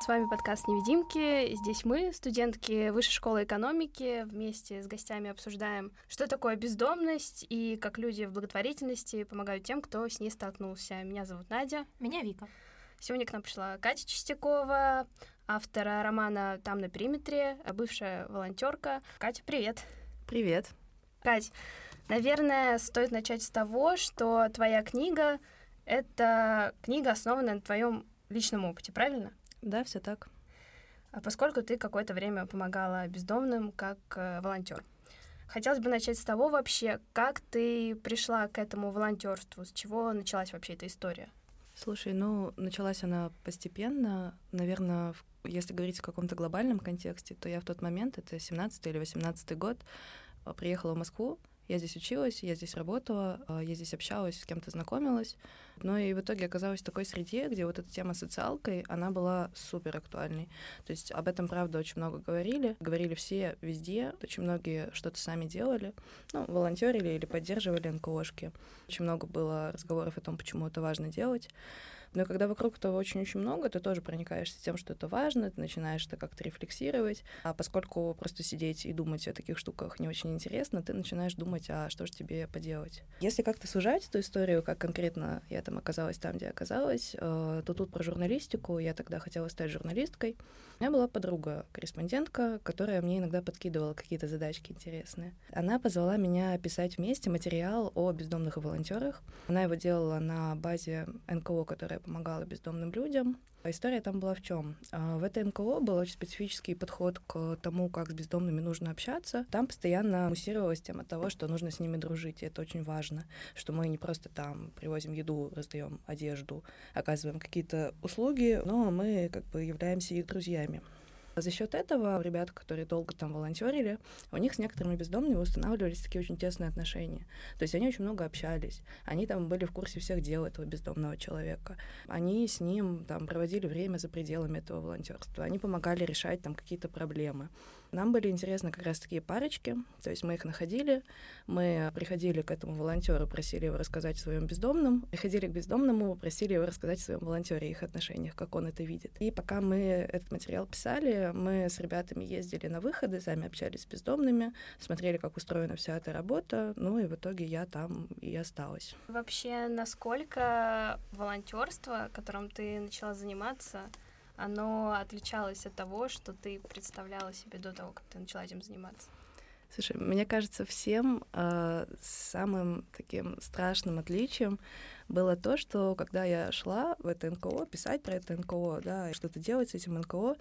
С 0.00 0.08
вами 0.08 0.26
подкаст 0.28 0.68
«Невидимки». 0.68 1.54
Здесь 1.54 1.84
мы, 1.84 2.12
студентки 2.12 2.90
Высшей 2.90 3.12
школы 3.12 3.44
экономики, 3.44 4.24
вместе 4.24 4.82
с 4.82 4.86
гостями 4.86 5.30
обсуждаем, 5.30 5.92
что 6.08 6.26
такое 6.26 6.56
бездомность 6.56 7.46
и 7.48 7.76
как 7.76 7.96
люди 7.96 8.24
в 8.24 8.32
благотворительности 8.32 9.24
помогают 9.24 9.64
тем, 9.64 9.80
кто 9.80 10.06
с 10.06 10.20
ней 10.20 10.30
столкнулся. 10.30 11.02
Меня 11.04 11.24
зовут 11.24 11.48
Надя. 11.48 11.86
Меня 12.00 12.22
Вика. 12.22 12.48
Сегодня 13.00 13.24
к 13.24 13.32
нам 13.32 13.42
пришла 13.42 13.78
Катя 13.78 14.06
Чистякова, 14.06 15.06
автора 15.46 16.02
романа 16.02 16.60
«Там 16.62 16.80
на 16.80 16.90
периметре», 16.90 17.56
бывшая 17.72 18.26
волонтерка. 18.28 19.00
Катя, 19.18 19.42
привет. 19.46 19.84
Привет. 20.28 20.68
Кать, 21.22 21.50
наверное, 22.08 22.76
стоит 22.78 23.10
начать 23.10 23.42
с 23.42 23.48
того, 23.48 23.96
что 23.96 24.48
твоя 24.50 24.82
книга— 24.82 25.38
это 25.86 26.74
книга, 26.82 27.12
основанная 27.12 27.54
на 27.54 27.60
твоем 27.62 28.04
личном 28.28 28.66
опыте, 28.66 28.92
правильно? 28.92 29.32
Да, 29.64 29.82
все 29.82 29.98
так. 29.98 30.28
А 31.10 31.20
поскольку 31.20 31.62
ты 31.62 31.78
какое-то 31.78 32.12
время 32.12 32.44
помогала 32.46 33.06
бездомным 33.08 33.72
как 33.72 33.98
э, 34.16 34.40
волонтер. 34.42 34.84
Хотелось 35.46 35.78
бы 35.78 35.88
начать 35.88 36.18
с 36.18 36.24
того 36.24 36.48
вообще, 36.48 37.00
как 37.12 37.40
ты 37.40 37.94
пришла 37.96 38.48
к 38.48 38.58
этому 38.58 38.90
волонтерству, 38.90 39.64
с 39.64 39.72
чего 39.72 40.12
началась 40.12 40.52
вообще 40.52 40.74
эта 40.74 40.86
история? 40.86 41.30
Слушай, 41.74 42.12
ну, 42.12 42.52
началась 42.56 43.02
она 43.04 43.30
постепенно. 43.42 44.38
Наверное, 44.52 45.14
если 45.44 45.72
говорить 45.72 45.98
в 45.98 46.02
каком-то 46.02 46.34
глобальном 46.34 46.78
контексте, 46.78 47.34
то 47.34 47.48
я 47.48 47.60
в 47.60 47.64
тот 47.64 47.80
момент, 47.80 48.18
это 48.18 48.38
17 48.38 48.86
или 48.86 48.98
18 48.98 49.56
год, 49.56 49.78
а, 50.44 50.52
приехала 50.52 50.92
в 50.92 50.98
Москву, 50.98 51.38
я 51.68 51.78
здесь 51.78 51.96
училась, 51.96 52.42
я 52.42 52.54
здесь 52.54 52.74
работала, 52.74 53.40
а, 53.48 53.60
я 53.62 53.74
здесь 53.74 53.94
общалась, 53.94 54.40
с 54.40 54.46
кем-то 54.46 54.70
знакомилась. 54.70 55.36
Но 55.82 55.98
и 55.98 56.12
в 56.12 56.20
итоге 56.20 56.46
оказалась 56.46 56.80
в 56.80 56.84
такой 56.84 57.04
среде, 57.04 57.48
где 57.48 57.66
вот 57.66 57.78
эта 57.78 57.90
тема 57.90 58.14
социалкой, 58.14 58.84
она 58.88 59.10
была 59.10 59.50
супер 59.54 59.96
актуальной. 59.96 60.48
То 60.86 60.92
есть 60.92 61.10
об 61.10 61.26
этом, 61.26 61.48
правда, 61.48 61.78
очень 61.78 61.94
много 61.96 62.18
говорили. 62.18 62.76
Говорили 62.80 63.14
все 63.14 63.56
везде. 63.60 64.14
Очень 64.22 64.44
многие 64.44 64.90
что-то 64.92 65.18
сами 65.18 65.46
делали. 65.46 65.92
Ну, 66.32 66.44
волонтерили 66.46 67.08
или 67.08 67.26
поддерживали 67.26 67.88
НКОшки. 67.88 68.52
Очень 68.88 69.04
много 69.04 69.26
было 69.26 69.72
разговоров 69.72 70.16
о 70.16 70.20
том, 70.20 70.36
почему 70.36 70.68
это 70.68 70.80
важно 70.80 71.08
делать. 71.08 71.48
Но 72.14 72.24
когда 72.24 72.48
вокруг 72.48 72.78
этого 72.78 72.96
очень-очень 72.96 73.40
много, 73.40 73.68
ты 73.68 73.80
тоже 73.80 74.00
проникаешься 74.00 74.62
тем, 74.62 74.76
что 74.76 74.92
это 74.92 75.08
важно, 75.08 75.50
ты 75.50 75.60
начинаешь 75.60 76.06
это 76.06 76.16
как-то 76.16 76.44
рефлексировать. 76.44 77.24
А 77.42 77.54
поскольку 77.54 78.14
просто 78.18 78.42
сидеть 78.42 78.86
и 78.86 78.92
думать 78.92 79.26
о 79.28 79.32
таких 79.32 79.58
штуках 79.58 80.00
не 80.00 80.08
очень 80.08 80.32
интересно, 80.34 80.82
ты 80.82 80.92
начинаешь 80.92 81.34
думать, 81.34 81.66
а 81.68 81.90
что 81.90 82.06
же 82.06 82.12
тебе 82.12 82.46
поделать. 82.46 83.02
Если 83.20 83.42
как-то 83.42 83.66
сужать 83.66 84.06
эту 84.08 84.20
историю, 84.20 84.62
как 84.62 84.78
конкретно 84.78 85.42
я 85.50 85.62
там 85.62 85.78
оказалась 85.78 86.18
там, 86.18 86.36
где 86.36 86.48
оказалась, 86.48 87.14
э, 87.18 87.62
то 87.64 87.74
тут 87.74 87.90
про 87.90 88.02
журналистику. 88.02 88.78
Я 88.78 88.94
тогда 88.94 89.18
хотела 89.18 89.48
стать 89.48 89.70
журналисткой. 89.70 90.36
У 90.80 90.82
меня 90.82 90.90
была 90.90 91.06
подруга, 91.06 91.66
корреспондентка, 91.72 92.58
которая 92.62 93.00
мне 93.00 93.18
иногда 93.18 93.42
подкидывала 93.42 93.94
какие-то 93.94 94.26
задачки 94.26 94.72
интересные. 94.72 95.32
Она 95.52 95.78
позвала 95.78 96.16
меня 96.16 96.58
писать 96.58 96.98
вместе 96.98 97.30
материал 97.30 97.92
о 97.94 98.10
бездомных 98.12 98.56
и 98.56 98.60
волонтерах. 98.60 99.22
Она 99.46 99.62
его 99.62 99.74
делала 99.74 100.18
на 100.18 100.56
базе 100.56 101.06
НКО, 101.28 101.64
которая 101.64 102.00
помогала 102.04 102.44
бездомным 102.44 102.92
людям. 102.92 103.38
История 103.66 104.02
там 104.02 104.20
была 104.20 104.34
в 104.34 104.42
чем? 104.42 104.76
А, 104.92 105.16
в 105.16 105.24
этой 105.24 105.42
НКО 105.42 105.80
был 105.80 105.94
очень 105.94 106.12
специфический 106.12 106.74
подход 106.74 107.18
к 107.20 107.56
тому, 107.62 107.88
как 107.88 108.10
с 108.10 108.14
бездомными 108.14 108.60
нужно 108.60 108.90
общаться. 108.90 109.46
Там 109.50 109.66
постоянно 109.66 110.28
муссировалась 110.28 110.82
тема 110.82 111.04
того, 111.04 111.30
что 111.30 111.48
нужно 111.48 111.70
с 111.70 111.80
ними 111.80 111.96
дружить, 111.96 112.42
и 112.42 112.46
это 112.46 112.60
очень 112.60 112.82
важно, 112.82 113.24
что 113.54 113.72
мы 113.72 113.88
не 113.88 113.96
просто 113.96 114.28
там 114.28 114.70
привозим 114.76 115.12
еду, 115.12 115.50
раздаем 115.54 116.00
одежду, 116.04 116.62
оказываем 116.92 117.40
какие-то 117.40 117.94
услуги, 118.02 118.60
но 118.66 118.90
мы 118.90 119.30
как 119.32 119.44
бы 119.46 119.62
являемся 119.62 120.14
их 120.14 120.26
друзьями. 120.26 120.82
За 121.36 121.50
счет 121.50 121.74
этого 121.74 122.20
ребята, 122.22 122.52
которые 122.52 122.86
долго 122.86 123.14
там 123.14 123.32
волонтерили, 123.32 123.98
у 124.30 124.36
них 124.36 124.54
с 124.54 124.58
некоторыми 124.58 124.96
бездомными 124.96 125.34
устанавливались 125.34 126.00
такие 126.00 126.20
очень 126.20 126.36
тесные 126.36 126.68
отношения. 126.68 127.26
То 127.58 127.64
есть 127.64 127.74
они 127.74 127.88
очень 127.88 128.04
много 128.04 128.24
общались, 128.24 128.82
они 129.04 129.26
там 129.26 129.48
были 129.48 129.64
в 129.64 129.72
курсе 129.72 130.00
всех 130.00 130.20
дел 130.20 130.44
этого 130.44 130.64
бездомного 130.64 131.16
человека. 131.16 131.76
Они 132.06 132.46
с 132.46 132.60
ним 132.60 133.04
там 133.04 133.26
проводили 133.26 133.66
время 133.66 133.98
за 133.98 134.08
пределами 134.08 134.58
этого 134.58 134.80
волонтерства, 134.80 135.44
они 135.44 135.58
помогали 135.58 136.04
решать 136.04 136.42
там 136.42 136.54
какие-то 136.54 136.88
проблемы. 136.88 137.48
Нам 137.94 138.10
были 138.10 138.28
интересны 138.28 138.72
как 138.72 138.84
раз 138.84 138.98
такие 138.98 139.20
парочки, 139.20 139.76
то 140.02 140.10
есть 140.10 140.24
мы 140.24 140.34
их 140.34 140.44
находили, 140.44 141.04
мы 141.46 141.92
приходили 141.94 142.42
к 142.42 142.50
этому 142.50 142.74
волонтеру, 142.74 143.28
просили 143.28 143.66
его 143.66 143.76
рассказать 143.76 144.16
о 144.16 144.20
своем 144.20 144.46
бездомном, 144.46 145.02
приходили 145.02 145.46
к 145.46 145.52
бездомному, 145.52 146.16
просили 146.16 146.54
его 146.54 146.66
рассказать 146.66 146.98
о 146.98 147.02
своем 147.02 147.20
волонтере, 147.20 147.70
их 147.70 147.84
отношениях, 147.84 148.34
как 148.34 148.56
он 148.56 148.66
это 148.66 148.82
видит. 148.82 149.12
И 149.20 149.30
пока 149.30 149.60
мы 149.60 149.76
этот 149.76 150.32
материал 150.32 150.66
писали, 150.66 151.30
мы 151.32 151.66
с 151.70 151.78
ребятами 151.78 152.24
ездили 152.24 152.66
на 152.66 152.80
выходы, 152.80 153.20
сами 153.20 153.46
общались 153.46 153.82
с 153.82 153.86
бездомными, 153.86 154.52
смотрели, 154.80 155.16
как 155.16 155.36
устроена 155.36 155.76
вся 155.76 155.96
эта 155.96 156.12
работа, 156.12 156.72
ну 156.74 156.98
и 156.98 157.06
в 157.06 157.14
итоге 157.14 157.44
я 157.44 157.64
там 157.64 158.08
и 158.20 158.34
осталась. 158.34 158.96
Вообще, 159.06 159.68
насколько 159.68 160.98
волонтерство, 161.12 162.10
которым 162.12 162.50
ты 162.50 162.80
начала 162.80 163.14
заниматься, 163.14 163.82
оно 164.36 164.96
отличалось 165.00 165.66
от 165.66 165.74
того, 165.74 166.08
что 166.08 166.32
ты 166.32 166.60
представляла 166.60 167.32
себе 167.32 167.58
до 167.58 167.72
того, 167.72 167.92
как 167.92 168.04
ты 168.06 168.18
начала 168.18 168.44
этим 168.44 168.62
заниматься? 168.62 169.08
Слушай, 169.70 169.96
мне 169.96 170.24
кажется, 170.24 170.64
всем 170.64 171.24
э, 171.32 171.86
самым 172.00 172.84
таким 172.96 173.40
страшным 173.40 173.98
отличием 173.98 174.60
было 175.08 175.36
то, 175.36 175.56
что 175.56 175.96
когда 175.96 176.24
я 176.24 176.52
шла 176.52 176.94
в 177.00 177.08
это 177.08 177.28
НКО, 177.30 177.66
писать 177.66 178.02
про 178.02 178.14
это 178.14 178.36
НКО, 178.36 178.80
да, 178.84 179.12
что-то 179.12 179.40
делать 179.40 179.70
с 179.70 179.74
этим 179.74 179.98
НКО, 179.98 180.36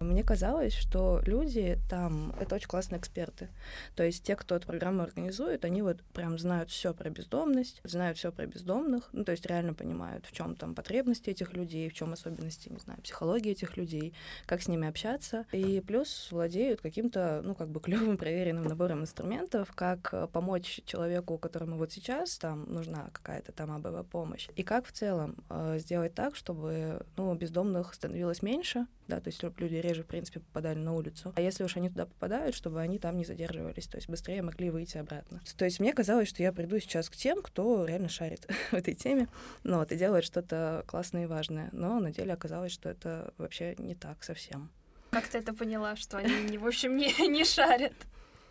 мне 0.00 0.22
казалось, 0.22 0.74
что 0.74 1.20
люди 1.24 1.78
там— 1.88 2.34
это 2.40 2.56
очень 2.56 2.68
классные 2.68 2.98
эксперты. 2.98 3.48
То 3.94 4.02
есть 4.02 4.24
те, 4.24 4.36
кто 4.36 4.56
эту 4.56 4.66
программу 4.66 5.02
организует, 5.02 5.64
они 5.64 5.82
вот 5.82 6.02
прям 6.12 6.38
знают 6.38 6.70
все 6.70 6.92
про 6.92 7.10
бездомность, 7.10 7.80
знают 7.84 8.18
все 8.18 8.32
про 8.32 8.46
бездомных, 8.46 9.08
ну, 9.12 9.24
то 9.24 9.32
есть 9.32 9.46
реально 9.46 9.74
понимают, 9.74 10.26
в 10.26 10.32
чем 10.32 10.56
там 10.56 10.74
потребности 10.74 11.30
этих 11.30 11.52
людей, 11.54 11.88
в 11.88 11.94
чем 11.94 12.12
особенности, 12.12 12.68
не 12.68 12.78
знаю, 12.78 13.00
психологии 13.02 13.52
этих 13.52 13.76
людей, 13.76 14.14
как 14.46 14.62
с 14.62 14.68
ними 14.68 14.88
общаться. 14.88 15.46
И 15.52 15.80
плюс 15.80 16.28
владеют 16.30 16.80
каким-то, 16.80 17.40
ну, 17.44 17.54
как 17.54 17.68
бы 17.68 17.80
клевым 17.84 18.16
проверенным 18.16 18.64
набором 18.64 19.02
инструментов, 19.02 19.72
как 19.74 20.30
помочь 20.32 20.80
человеку, 20.84 21.38
которому 21.38 21.76
вот 21.76 21.92
сейчас 21.92 22.38
там 22.38 22.72
нужна 22.72 23.10
какая-то 23.12 23.52
там 23.52 23.70
АБВ 23.70 24.06
помощь, 24.08 24.48
и 24.56 24.62
как 24.62 24.86
в 24.86 24.92
целом 24.92 25.36
э, 25.48 25.78
сделать 25.78 26.14
так, 26.14 26.36
чтобы, 26.36 27.06
ну, 27.16 27.34
бездомных 27.34 27.94
становилось 27.94 28.42
меньше, 28.42 28.86
да, 29.08 29.20
то 29.20 29.28
есть 29.28 29.42
люди 29.42 29.76
реже, 29.76 30.02
в 30.02 30.06
принципе, 30.06 30.40
попадали 30.40 30.78
на 30.78 30.94
улицу. 30.94 31.32
А 31.36 31.40
если 31.40 31.64
уж 31.64 31.76
они 31.76 31.88
туда 31.88 32.06
попадают, 32.06 32.54
чтобы 32.54 32.80
они 32.80 32.98
там 32.98 33.16
не 33.16 33.24
задерживались, 33.24 33.86
то 33.86 33.96
есть 33.96 34.08
быстрее 34.08 34.42
могли 34.42 34.70
выйти 34.70 34.98
обратно. 34.98 35.40
То 35.56 35.64
есть 35.64 35.80
мне 35.80 35.92
казалось, 35.92 36.28
что 36.28 36.42
я 36.42 36.52
приду 36.52 36.78
сейчас 36.78 37.10
к 37.10 37.16
тем, 37.16 37.42
кто 37.42 37.84
реально 37.84 38.08
шарит 38.08 38.46
в 38.70 38.74
этой 38.74 38.94
теме, 38.94 39.28
ну, 39.62 39.78
вот, 39.78 39.92
и 39.92 39.96
делает 39.96 40.24
что-то 40.24 40.84
классное 40.86 41.24
и 41.24 41.26
важное. 41.26 41.68
Но 41.72 42.00
на 42.00 42.12
деле 42.12 42.32
оказалось, 42.32 42.72
что 42.72 42.88
это 42.88 43.32
вообще 43.38 43.74
не 43.78 43.94
так 43.94 44.22
совсем. 44.24 44.70
Как 45.10 45.28
ты 45.28 45.38
это 45.38 45.54
поняла, 45.54 45.96
что 45.96 46.18
они, 46.18 46.58
в 46.58 46.66
общем, 46.66 46.96
не, 46.96 47.12
не 47.28 47.44
шарят? 47.44 47.94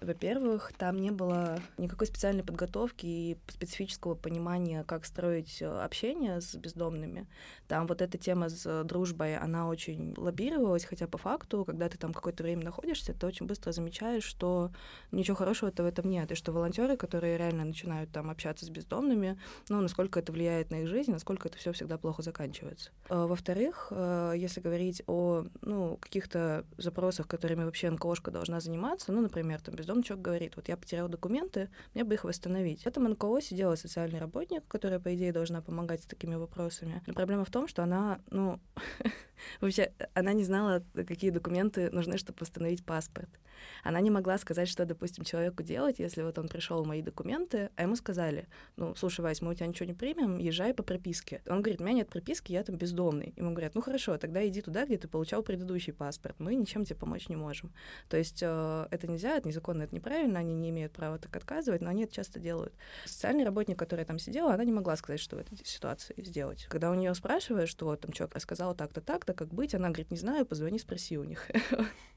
Во-первых, 0.03 0.73
там 0.77 0.97
не 0.97 1.11
было 1.11 1.59
никакой 1.77 2.07
специальной 2.07 2.43
подготовки 2.43 3.05
и 3.05 3.37
специфического 3.47 4.15
понимания, 4.15 4.83
как 4.83 5.05
строить 5.05 5.61
э, 5.61 5.65
общение 5.65 6.41
с 6.41 6.55
бездомными. 6.55 7.27
Там 7.67 7.87
вот 7.87 8.01
эта 8.01 8.17
тема 8.17 8.49
с 8.49 8.83
дружбой, 8.83 9.37
она 9.37 9.67
очень 9.67 10.13
лоббировалась, 10.17 10.85
хотя 10.85 11.07
по 11.07 11.17
факту, 11.17 11.65
когда 11.65 11.89
ты 11.89 11.97
там 11.97 12.13
какое-то 12.13 12.43
время 12.43 12.63
находишься, 12.63 13.13
ты 13.13 13.25
очень 13.25 13.45
быстро 13.45 13.71
замечаешь, 13.71 14.23
что 14.23 14.71
ничего 15.11 15.35
хорошего-то 15.35 15.83
в 15.83 15.85
этом 15.85 16.09
нет, 16.09 16.31
и 16.31 16.35
что 16.35 16.51
волонтеры, 16.51 16.97
которые 16.97 17.37
реально 17.37 17.65
начинают 17.65 18.11
там 18.11 18.29
общаться 18.29 18.65
с 18.65 18.69
бездомными, 18.69 19.39
ну, 19.69 19.81
насколько 19.81 20.19
это 20.19 20.31
влияет 20.31 20.71
на 20.71 20.81
их 20.81 20.87
жизнь, 20.87 21.11
насколько 21.11 21.47
это 21.47 21.57
все 21.57 21.71
всегда 21.71 21.97
плохо 21.97 22.21
заканчивается. 22.21 22.91
А, 23.09 23.27
во-вторых, 23.27 23.87
э, 23.91 24.33
если 24.35 24.59
говорить 24.61 25.03
о, 25.07 25.45
ну, 25.61 25.97
каких-то 25.97 26.65
запросах, 26.77 27.27
которыми 27.27 27.63
вообще 27.63 27.89
НКОшка 27.89 28.31
должна 28.31 28.59
заниматься, 28.59 29.11
ну, 29.11 29.21
например, 29.21 29.61
там, 29.61 29.75
бездомный 29.93 30.03
человек 30.03 30.25
говорит, 30.25 30.55
вот 30.55 30.67
я 30.67 30.77
потерял 30.77 31.07
документы, 31.07 31.69
мне 31.93 32.03
бы 32.03 32.13
их 32.15 32.23
восстановить. 32.23 32.83
В 32.83 32.87
этом 32.87 33.03
НКО 33.09 33.41
сидела 33.41 33.75
социальный 33.75 34.19
работник, 34.19 34.63
которая, 34.67 34.99
по 34.99 35.13
идее, 35.13 35.31
должна 35.31 35.61
помогать 35.61 36.01
с 36.01 36.05
такими 36.05 36.35
вопросами. 36.35 37.01
Но 37.07 37.13
проблема 37.13 37.45
в 37.45 37.51
том, 37.51 37.67
что 37.67 37.83
она, 37.83 38.19
ну, 38.31 38.59
вообще, 39.61 39.91
она 40.13 40.33
не 40.33 40.43
знала, 40.43 40.83
какие 40.93 41.31
документы 41.31 41.89
нужны, 41.91 42.17
чтобы 42.17 42.37
восстановить 42.39 42.85
паспорт. 42.85 43.29
Она 43.83 44.01
не 44.01 44.11
могла 44.11 44.37
сказать, 44.37 44.67
что, 44.67 44.85
допустим, 44.85 45.23
человеку 45.23 45.63
делать, 45.63 45.99
если 45.99 46.21
вот 46.21 46.37
он 46.37 46.47
пришел 46.47 46.85
мои 46.85 47.01
документы, 47.01 47.69
а 47.75 47.83
ему 47.83 47.95
сказали, 47.95 48.47
ну, 48.75 48.95
слушай, 48.95 49.21
Вась, 49.21 49.41
мы 49.41 49.51
у 49.51 49.53
тебя 49.53 49.67
ничего 49.67 49.87
не 49.87 49.93
примем, 49.93 50.37
езжай 50.37 50.73
по 50.73 50.83
прописке. 50.83 51.41
Он 51.47 51.61
говорит, 51.61 51.81
у 51.81 51.83
меня 51.83 51.97
нет 51.97 52.09
прописки, 52.09 52.51
я 52.51 52.63
там 52.63 52.77
бездомный. 52.77 53.33
Ему 53.37 53.51
говорят, 53.51 53.75
ну 53.75 53.81
хорошо, 53.81 54.17
тогда 54.17 54.45
иди 54.47 54.61
туда, 54.61 54.85
где 54.85 54.97
ты 54.97 55.07
получал 55.07 55.43
предыдущий 55.43 55.93
паспорт, 55.93 56.35
мы 56.39 56.55
ничем 56.55 56.85
тебе 56.85 56.95
помочь 56.95 57.29
не 57.29 57.35
можем. 57.35 57.71
То 58.09 58.17
есть 58.17 58.39
э, 58.41 58.87
это 58.91 59.07
нельзя, 59.07 59.37
это 59.37 59.47
незаконно 59.47 59.82
безусловно, 59.83 59.85
это 59.85 59.95
неправильно, 59.95 60.39
они 60.39 60.53
не 60.53 60.69
имеют 60.69 60.93
права 60.93 61.17
так 61.17 61.35
отказывать, 61.35 61.81
но 61.81 61.89
они 61.89 62.03
это 62.03 62.13
часто 62.13 62.39
делают. 62.39 62.73
Социальный 63.05 63.43
работник, 63.43 63.77
которая 63.77 64.05
там 64.05 64.19
сидела, 64.19 64.53
она 64.53 64.63
не 64.63 64.71
могла 64.71 64.95
сказать, 64.95 65.19
что 65.19 65.35
в 65.35 65.39
этой 65.39 65.57
ситуации 65.65 66.15
сделать. 66.17 66.65
Когда 66.69 66.91
у 66.91 66.95
нее 66.95 67.13
спрашивают, 67.15 67.69
что 67.69 67.95
там 67.95 68.11
человек 68.11 68.35
рассказал 68.35 68.75
так-то, 68.75 69.01
так-то, 69.01 69.33
как 69.33 69.53
быть, 69.53 69.75
она 69.75 69.87
говорит, 69.87 70.11
не 70.11 70.17
знаю, 70.17 70.45
позвони, 70.45 70.79
спроси 70.79 71.17
у 71.17 71.23
них. 71.23 71.49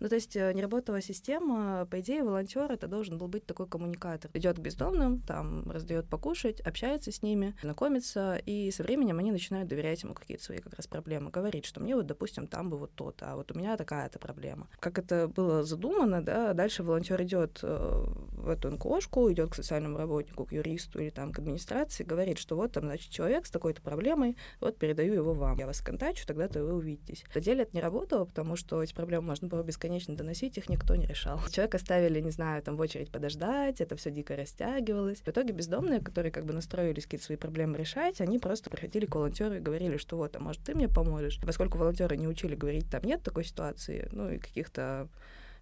Ну, 0.00 0.08
то 0.08 0.14
есть 0.14 0.36
э, 0.36 0.52
не 0.52 0.62
работала 0.62 1.00
система, 1.00 1.86
по 1.90 2.00
идее, 2.00 2.22
волонтер 2.22 2.70
это 2.70 2.88
должен 2.88 3.18
был 3.18 3.28
быть 3.28 3.46
такой 3.46 3.66
коммуникатор. 3.66 4.30
Идет 4.34 4.56
к 4.56 4.60
бездомным, 4.60 5.20
там 5.20 5.70
раздает 5.70 6.08
покушать, 6.08 6.60
общается 6.60 7.12
с 7.12 7.22
ними, 7.22 7.54
знакомится, 7.62 8.36
и 8.44 8.70
со 8.70 8.82
временем 8.82 9.18
они 9.18 9.32
начинают 9.32 9.68
доверять 9.68 10.02
ему 10.02 10.14
какие-то 10.14 10.44
свои 10.44 10.58
как 10.58 10.74
раз 10.74 10.86
проблемы, 10.86 11.30
говорить, 11.30 11.64
что 11.64 11.80
мне 11.80 11.96
вот, 11.96 12.06
допустим, 12.06 12.46
там 12.46 12.70
бы 12.70 12.78
вот 12.78 12.92
то-то, 12.94 13.32
а 13.32 13.36
вот 13.36 13.50
у 13.52 13.58
меня 13.58 13.76
такая-то 13.76 14.18
проблема. 14.18 14.68
Как 14.80 14.98
это 14.98 15.28
было 15.28 15.62
задумано, 15.64 16.22
да, 16.22 16.52
дальше 16.52 16.82
волонтер 16.82 17.22
идет 17.22 17.60
э, 17.62 18.04
в 18.44 18.48
эту 18.48 18.70
НКОшку, 18.70 19.32
идет 19.32 19.50
к 19.50 19.54
социальному 19.54 19.98
работнику, 19.98 20.44
к 20.44 20.52
юристу 20.52 21.00
или 21.00 21.10
там 21.10 21.32
к 21.32 21.38
администрации, 21.38 22.04
говорит, 22.04 22.38
что 22.38 22.56
вот 22.56 22.72
там, 22.72 22.84
значит, 22.84 23.10
человек 23.10 23.46
с 23.46 23.50
такой-то 23.50 23.80
проблемой, 23.82 24.36
вот 24.60 24.76
передаю 24.76 25.14
его 25.14 25.34
вам. 25.34 25.58
Я 25.58 25.66
вас 25.66 25.80
контачу, 25.80 26.26
тогда-то 26.26 26.62
вы 26.62 26.74
увидитесь. 26.74 27.24
На 27.34 27.40
деле 27.40 27.62
это 27.62 27.76
не 27.76 27.80
работало, 27.80 28.24
потому 28.24 28.56
что 28.56 28.82
эти 28.82 28.94
проблемы 28.94 29.26
можно 29.28 29.48
было 29.48 29.62
бесконечно 29.62 29.83
бесконечно 29.84 30.16
доносить, 30.16 30.56
их 30.56 30.68
никто 30.70 30.96
не 30.96 31.06
решал. 31.06 31.38
Человека 31.50 31.78
ставили, 31.78 32.20
не 32.20 32.30
знаю, 32.30 32.62
там 32.62 32.76
в 32.76 32.80
очередь 32.80 33.10
подождать, 33.10 33.80
это 33.80 33.96
все 33.96 34.10
дико 34.10 34.34
растягивалось. 34.34 35.20
В 35.20 35.28
итоге 35.28 35.52
бездомные, 35.52 36.00
которые 36.00 36.32
как 36.32 36.46
бы 36.46 36.54
настроились 36.54 37.04
какие-то 37.04 37.26
свои 37.26 37.36
проблемы 37.36 37.76
решать, 37.76 38.20
они 38.20 38.38
просто 38.38 38.70
приходили 38.70 39.04
к 39.04 39.14
волонтеру 39.14 39.56
и 39.56 39.60
говорили, 39.60 39.98
что 39.98 40.16
вот, 40.16 40.36
а 40.36 40.40
может 40.40 40.62
ты 40.62 40.74
мне 40.74 40.88
поможешь? 40.88 41.38
Поскольку 41.44 41.76
волонтеры 41.76 42.16
не 42.16 42.26
учили 42.26 42.54
говорить, 42.54 42.90
там 42.90 43.02
нет 43.04 43.22
такой 43.22 43.44
ситуации, 43.44 44.08
ну 44.12 44.30
и 44.30 44.38
каких-то 44.38 45.08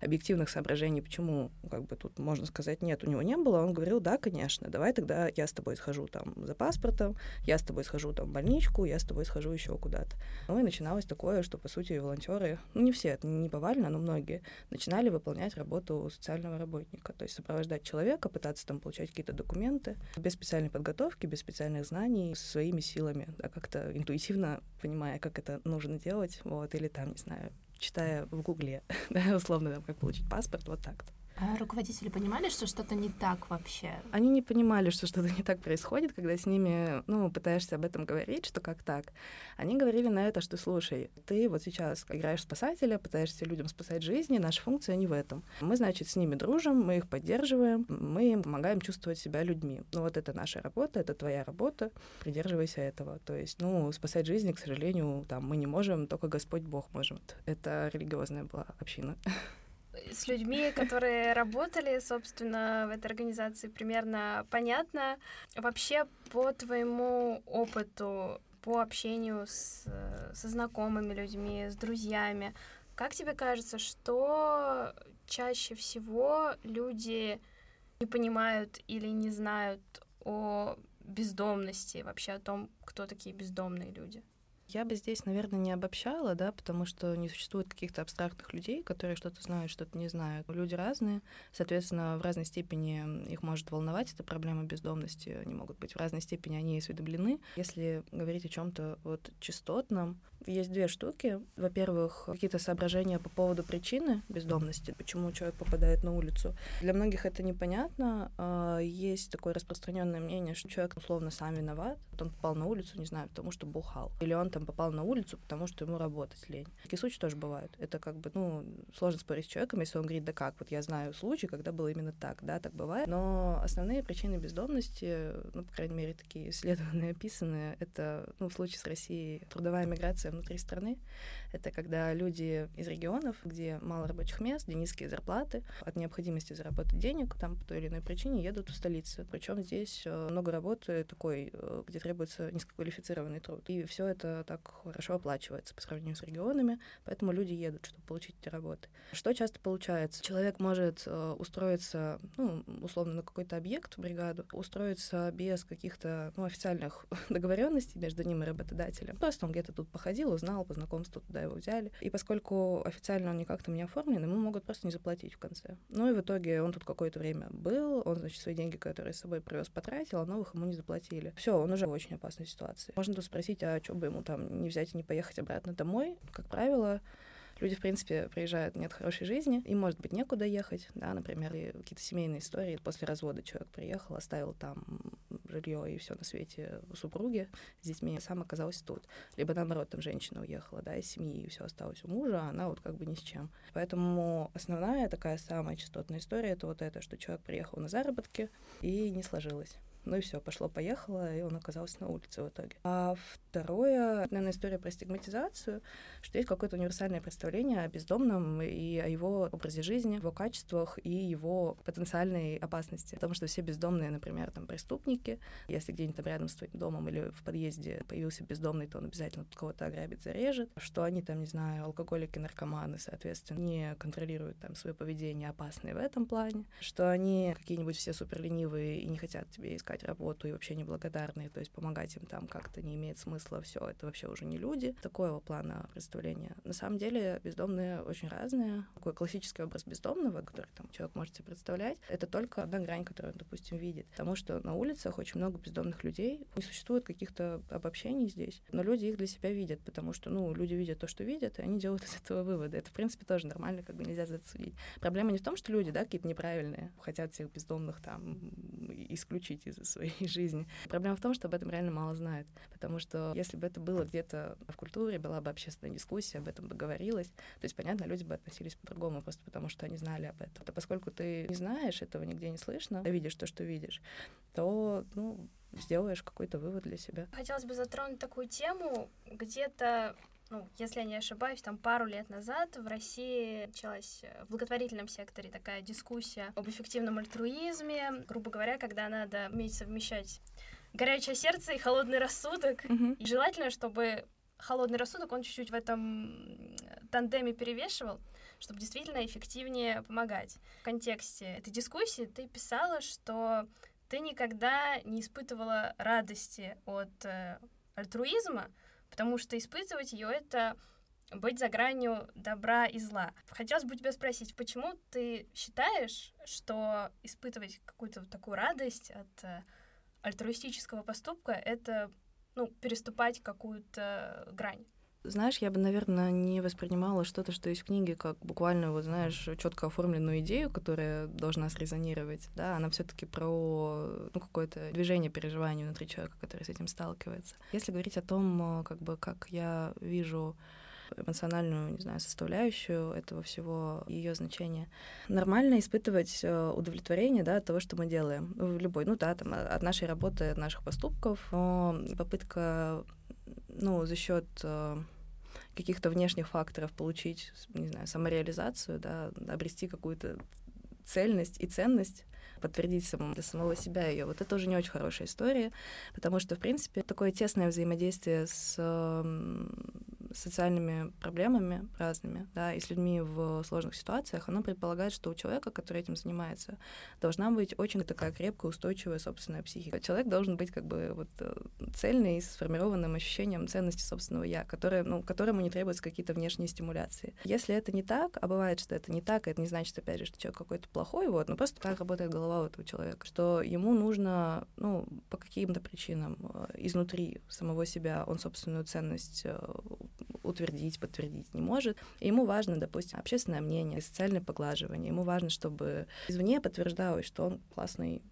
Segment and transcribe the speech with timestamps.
[0.02, 4.00] объективных соображений, почему, как бы тут можно сказать, нет, у него не было, он говорил,
[4.00, 8.12] да, конечно, давай тогда я с тобой схожу там за паспортом, я с тобой схожу
[8.12, 10.16] там в больничку, я с тобой схожу еще куда-то.
[10.48, 13.98] Ну и начиналось такое, что, по сути, волонтеры, ну не все, это не повально, но
[13.98, 19.96] многие, начинали выполнять работу социального работника, то есть сопровождать человека, пытаться там получать какие-то документы
[20.16, 25.98] без специальной подготовки, без специальных знаний, своими силами, да, как-то интуитивно понимая, как это нужно
[25.98, 27.52] делать, вот, или там, не знаю,
[27.82, 31.12] читая в Гугле, да, условно, там, как получить паспорт, вот так-то.
[31.42, 34.00] А руководители понимали, что что-то не так вообще?
[34.12, 38.04] Они не понимали, что что-то не так происходит, когда с ними, ну, пытаешься об этом
[38.04, 39.12] говорить, что как так.
[39.56, 44.38] Они говорили на это, что, слушай, ты вот сейчас играешь спасателя, пытаешься людям спасать жизни,
[44.38, 45.42] наша функция не в этом.
[45.60, 49.80] Мы, значит, с ними дружим, мы их поддерживаем, мы им помогаем чувствовать себя людьми.
[49.92, 51.90] Ну, вот это наша работа, это твоя работа,
[52.20, 53.18] придерживайся этого.
[53.18, 57.36] То есть, ну, спасать жизни, к сожалению, там мы не можем, только Господь Бог может.
[57.46, 59.16] Это религиозная была община
[60.10, 65.18] с людьми, которые работали, собственно, в этой организации, примерно понятно.
[65.56, 69.84] Вообще, по твоему опыту, по общению с,
[70.34, 72.54] со знакомыми людьми, с друзьями,
[72.94, 74.94] как тебе кажется, что
[75.26, 77.40] чаще всего люди
[78.00, 79.80] не понимают или не знают
[80.24, 84.22] о бездомности, вообще о том, кто такие бездомные люди?
[84.72, 89.16] Я бы здесь, наверное, не обобщала, да, потому что не существует каких-то абстрактных людей, которые
[89.16, 90.48] что-то знают, что-то не знают.
[90.48, 91.20] Люди разные,
[91.52, 96.22] соответственно, в разной степени их может волновать эта проблема бездомности, они могут быть в разной
[96.22, 97.38] степени, они осведомлены.
[97.56, 101.40] Если говорить о чем-то вот частотном, есть две штуки.
[101.56, 106.54] Во-первых, какие-то соображения по поводу причины бездомности, почему человек попадает на улицу.
[106.80, 108.30] Для многих это непонятно.
[108.38, 111.98] А, есть такое распространенное мнение, что человек условно сам виноват.
[112.20, 114.12] Он попал на улицу, не знаю, потому что бухал.
[114.20, 116.66] Или он там попал на улицу, потому что ему работать лень.
[116.82, 117.74] Такие случаи тоже бывают.
[117.78, 118.64] Это как бы, ну,
[118.96, 121.88] сложно спорить с человеком, если он говорит, да как, вот я знаю случай, когда было
[121.88, 123.06] именно так, да, так бывает.
[123.08, 128.78] Но основные причины бездомности, ну, по крайней мере, такие исследованные, описанные, это, ну, в случае
[128.78, 130.98] с Россией трудовая миграция внутри страны.
[131.52, 136.98] Это когда люди из регионов, где мало рабочих мест, где низкие зарплаты, от необходимости заработать
[136.98, 139.26] денег, там по той или иной причине едут в столицу.
[139.30, 143.68] Причем здесь э, много работы такой, э, где требуется низкоквалифицированный труд.
[143.68, 148.36] И все это так хорошо оплачивается по сравнению с регионами, поэтому люди едут, чтобы получить
[148.40, 148.88] эти работы.
[149.12, 150.22] Что часто получается?
[150.22, 157.06] Человек может э, устроиться, ну, условно, на какой-то объект бригаду, устроиться без каких-то ну, официальных
[157.28, 159.16] договоренностей между ним и работодателем.
[159.16, 161.92] Просто он где-то тут походил, узнал, по знакомству туда его взяли.
[162.00, 165.76] И поскольку официально он никак там не оформлен, ему могут просто не заплатить в конце.
[165.88, 169.18] Ну и в итоге он тут какое-то время был, он, значит, свои деньги, которые с
[169.18, 171.32] собой привез, потратил, а новых ему не заплатили.
[171.36, 172.92] Все, он уже в очень опасной ситуации.
[172.96, 176.16] Можно тут спросить, а что бы ему там не взять и не поехать обратно домой?
[176.32, 177.00] Как правило,
[177.60, 182.02] Люди, в принципе, приезжают, нет хорошей жизни, им, может быть, некуда ехать, да, например, какие-то
[182.02, 182.76] семейные истории.
[182.82, 184.84] После развода человек приехал, оставил там
[185.52, 187.48] жилье и все на свете супруги
[187.80, 189.04] с детьми, сам оказался тут.
[189.36, 192.68] Либо, наоборот, там женщина уехала, да, из семьи, и все осталось у мужа, а она
[192.68, 193.50] вот как бы ни с чем.
[193.74, 199.10] Поэтому основная такая самая частотная история— это вот это, что человек приехал на заработки, и
[199.10, 199.76] не сложилось.
[200.04, 202.76] Ну и все, пошло-поехало, и он оказался на улице в итоге.
[202.82, 205.80] А второе, наверное, история про стигматизацию,
[206.22, 211.10] что есть какое-то универсальное представление о бездомном и о его образе жизни, его качествах и
[211.10, 213.14] его потенциальной опасности.
[213.14, 217.30] Потому что все бездомные, например, там преступники, если где-нибудь там рядом с твоим домом или
[217.30, 220.70] в подъезде появился бездомный, то он обязательно кого-то ограбит, зарежет.
[220.78, 225.98] Что они там, не знаю, алкоголики, наркоманы, соответственно, не контролируют там свое поведение опасные в
[225.98, 226.64] этом плане.
[226.80, 230.74] Что они какие-нибудь все супер ленивые и не хотят тебе искать искать работу и вообще
[230.74, 234.56] неблагодарные, то есть помогать им там как-то не имеет смысла, все, это вообще уже не
[234.56, 234.94] люди.
[235.02, 236.56] Такого плана представления.
[236.64, 238.84] На самом деле бездомные очень разные.
[238.94, 243.32] Такой классический образ бездомного, который там человек может себе представлять, это только одна грань, которую
[243.32, 244.06] он, допустим, видит.
[244.06, 249.06] Потому что на улицах очень много бездомных людей, не существует каких-то обобщений здесь, но люди
[249.06, 252.04] их для себя видят, потому что, ну, люди видят то, что видят, и они делают
[252.04, 252.78] из этого выводы.
[252.78, 254.74] Это, в принципе, тоже нормально, как бы нельзя за это судить.
[255.00, 258.38] Проблема не в том, что люди, да, какие-то неправильные, хотят всех бездомных там
[259.08, 260.66] исключить из своей жизни.
[260.88, 262.46] Проблема в том, что об этом реально мало знают.
[262.72, 266.68] Потому что если бы это было где-то в культуре, была бы общественная дискуссия, об этом
[266.68, 270.40] бы говорилось, то есть, понятно, люди бы относились по-другому, просто потому что они знали об
[270.40, 270.64] этом.
[270.66, 274.02] А поскольку ты не знаешь, этого нигде не слышно, видишь то, что видишь,
[274.54, 277.28] то, ну, сделаешь какой-то вывод для себя.
[277.32, 279.08] Хотелось бы затронуть такую тему.
[279.26, 280.16] Где-то
[280.52, 285.08] ну, если я не ошибаюсь, там пару лет назад в России началась э, в благотворительном
[285.08, 290.42] секторе такая дискуссия об эффективном альтруизме, грубо говоря, когда надо уметь совмещать
[290.92, 292.84] горячее сердце и холодный рассудок.
[292.84, 293.14] Мгм.
[293.14, 294.26] И желательно, чтобы
[294.58, 296.76] холодный рассудок, он чуть-чуть в этом
[297.10, 298.20] тандеме перевешивал,
[298.58, 300.58] чтобы действительно эффективнее помогать.
[300.80, 303.66] В контексте этой дискуссии ты писала, что
[304.10, 307.58] ты никогда не испытывала радости от э,
[307.94, 308.70] альтруизма,
[309.12, 310.74] потому что испытывать ее это
[311.32, 313.34] быть за гранью добра и зла.
[313.50, 319.62] Хотелось бы тебя спросить, почему ты считаешь, что испытывать какую-то вот такую радость от э,
[320.22, 322.10] альтруистического поступка это
[322.54, 324.86] ну, переступать какую-то грань?
[325.24, 329.48] Знаешь, я бы, наверное, не воспринимала что-то, что есть в книге, как буквально, вот знаешь,
[329.58, 332.48] четко оформленную идею, которая должна срезонировать.
[332.56, 337.54] Да, она все-таки про ну, какое-то движение, переживание внутри человека, который с этим сталкивается.
[337.72, 340.56] Если говорить о том, э, как бы, как я вижу
[341.16, 344.88] эмоциональную, не знаю, составляющую этого всего, ее значение.
[345.28, 348.54] Нормально испытывать э, удовлетворение, да, от того, что мы делаем.
[348.56, 353.04] В любой, ну да, там, от нашей работы, от наших поступков, но попытка,
[353.68, 354.46] ну, за счет
[355.74, 360.38] каких-то внешних факторов получить, не знаю, самореализацию, да, обрести какую-то
[361.04, 362.24] цельность и ценность,
[362.60, 364.24] подтвердить самому, для самого себя ее.
[364.24, 365.72] Вот это уже не очень хорошая история,
[366.14, 368.76] потому что, в принципе, такое тесное взаимодействие с
[370.34, 375.70] социальными проблемами разными, да, и с людьми в сложных ситуациях, оно предполагает, что у человека,
[375.70, 376.78] который этим занимается,
[377.20, 380.00] должна быть очень такая крепкая, устойчивая собственная психика.
[380.00, 381.54] Человек должен быть как бы вот э,
[381.94, 386.68] цельный и с сформированным ощущением ценности собственного я, которое, ну, которому не требуются какие-то внешние
[386.68, 387.34] стимуляции.
[387.44, 390.26] Если это не так, а бывает, что это не так, это не значит, опять же,
[390.26, 393.92] что человек какой-то плохой, вот, но просто так работает голова у этого человека, что ему
[393.94, 399.58] нужно, ну, по каким-то причинам э, изнутри самого себя он собственную ценность э,
[400.42, 401.96] утвердить, подтвердить не может.
[402.20, 405.08] И ему важно, допустим, общественное мнение, социальное поглаживание.
[405.08, 408.22] Ему важно, чтобы извне подтверждалось, что он классный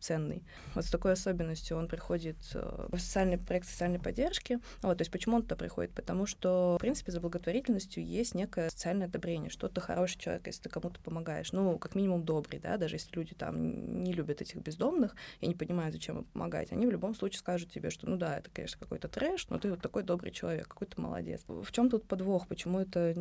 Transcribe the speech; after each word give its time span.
ценный. 0.00 0.42
Вот 0.74 0.84
с 0.84 0.90
такой 0.90 1.12
особенностью 1.12 1.76
он 1.76 1.88
приходит 1.88 2.36
э, 2.54 2.88
в 2.90 2.98
социальный 2.98 3.38
проект 3.38 3.68
социальной 3.68 3.98
поддержки. 3.98 4.58
Вот, 4.82 4.98
то 4.98 5.02
есть 5.02 5.10
почему 5.10 5.36
он 5.36 5.42
туда 5.42 5.56
приходит? 5.56 5.92
Потому 5.92 6.26
что, 6.26 6.76
в 6.78 6.80
принципе, 6.80 7.12
за 7.12 7.20
благотворительностью 7.20 8.04
есть 8.04 8.34
некое 8.34 8.70
социальное 8.70 9.06
одобрение, 9.06 9.50
что 9.50 9.68
ты 9.68 9.80
хороший 9.80 10.18
человек, 10.18 10.46
если 10.46 10.62
ты 10.62 10.68
кому-то 10.68 11.00
помогаешь. 11.00 11.52
Ну, 11.52 11.78
как 11.78 11.94
минимум 11.94 12.24
добрый, 12.24 12.58
да, 12.58 12.76
даже 12.76 12.96
если 12.96 13.14
люди 13.14 13.34
там 13.34 14.02
не 14.02 14.12
любят 14.12 14.40
этих 14.40 14.56
бездомных 14.56 15.14
и 15.40 15.46
не 15.46 15.54
понимают, 15.54 15.94
зачем 15.94 16.18
им 16.18 16.24
помогать, 16.24 16.72
они 16.72 16.86
в 16.86 16.90
любом 16.90 17.14
случае 17.14 17.38
скажут 17.38 17.70
тебе, 17.70 17.90
что, 17.90 18.08
ну 18.08 18.16
да, 18.16 18.38
это, 18.38 18.50
конечно, 18.50 18.78
какой-то 18.78 19.08
трэш, 19.08 19.48
но 19.48 19.58
ты 19.58 19.70
вот 19.70 19.80
такой 19.80 20.02
добрый 20.02 20.32
человек, 20.32 20.68
какой 20.68 20.86
то 20.86 21.00
молодец. 21.00 21.42
В 21.46 21.70
чем 21.72 21.90
тут 21.90 22.06
подвох? 22.06 22.46
Почему 22.46 22.80
это 22.80 23.14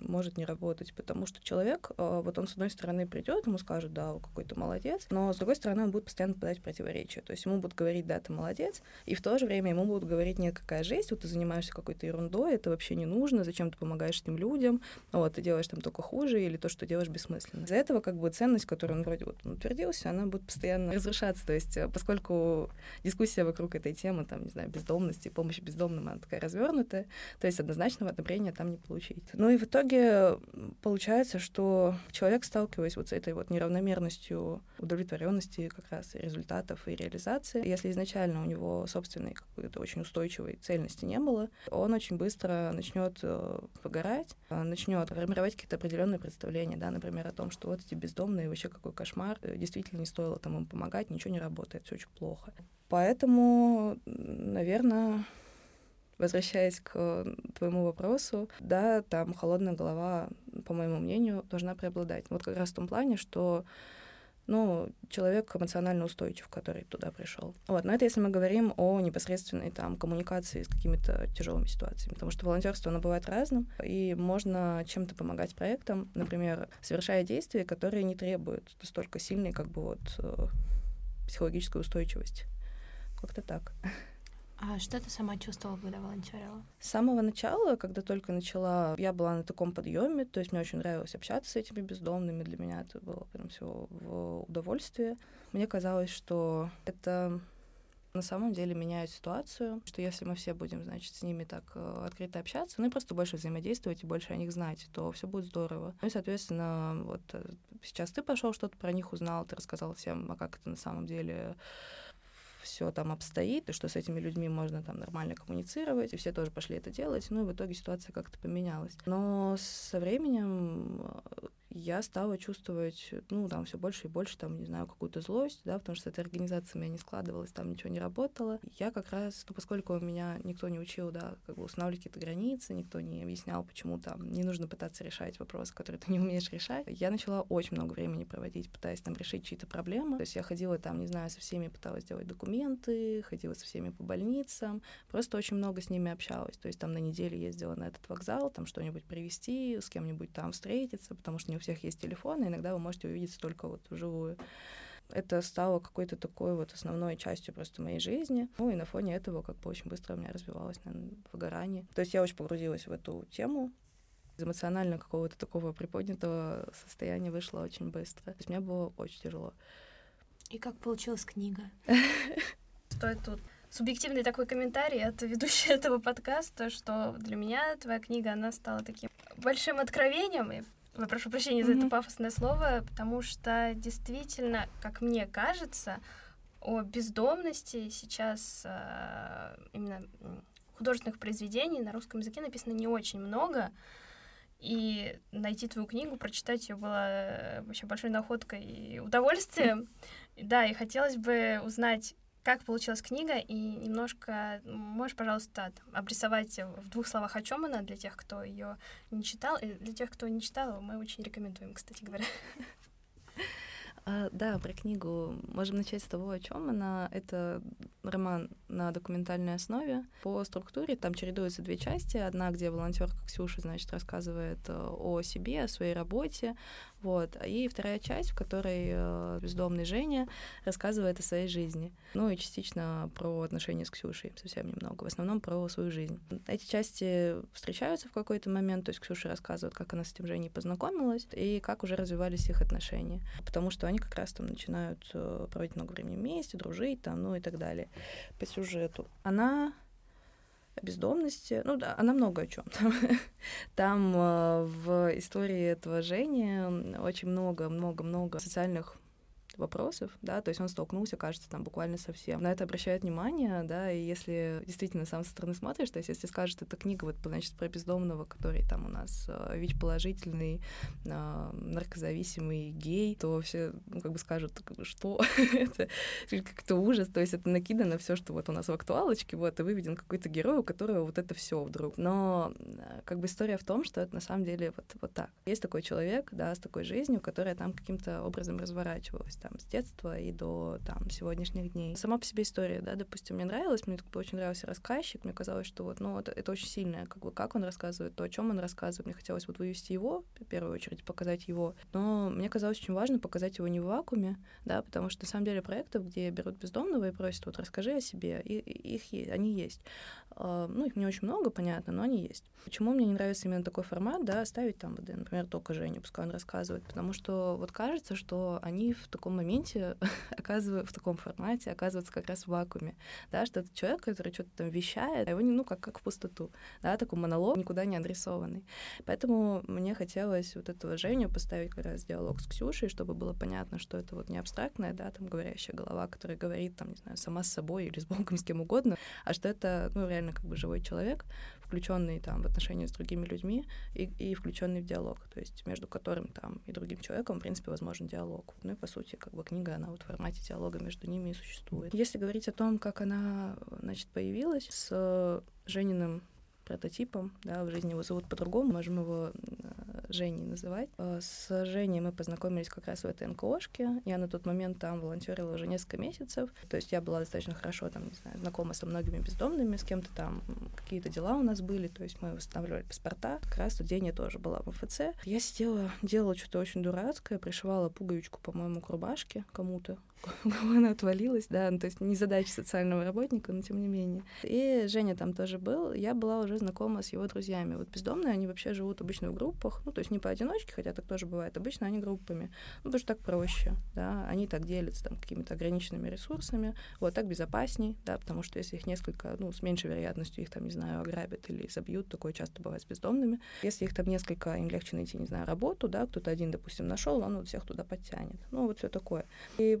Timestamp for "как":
18.00-18.16, 35.68-35.90, 62.42-62.56, 79.52-79.68, 110.36-110.56, 128.90-129.10, 131.46-131.56, 159.42-159.56, 170.58-170.76, 184.80-185.02, 202.46-202.62, 239.74-239.92, 241.60-241.84, 243.98-244.14, 274.00-274.12, 283.04-283.20, 297.06-297.22, 297.30-297.54, 322.12-322.26, 325.64-325.80, 325.80-325.98, 331.70-331.84, 340.32-340.44, 349.16-349.34, 352.78-353.00, 362.68-362.86, 373.42-373.56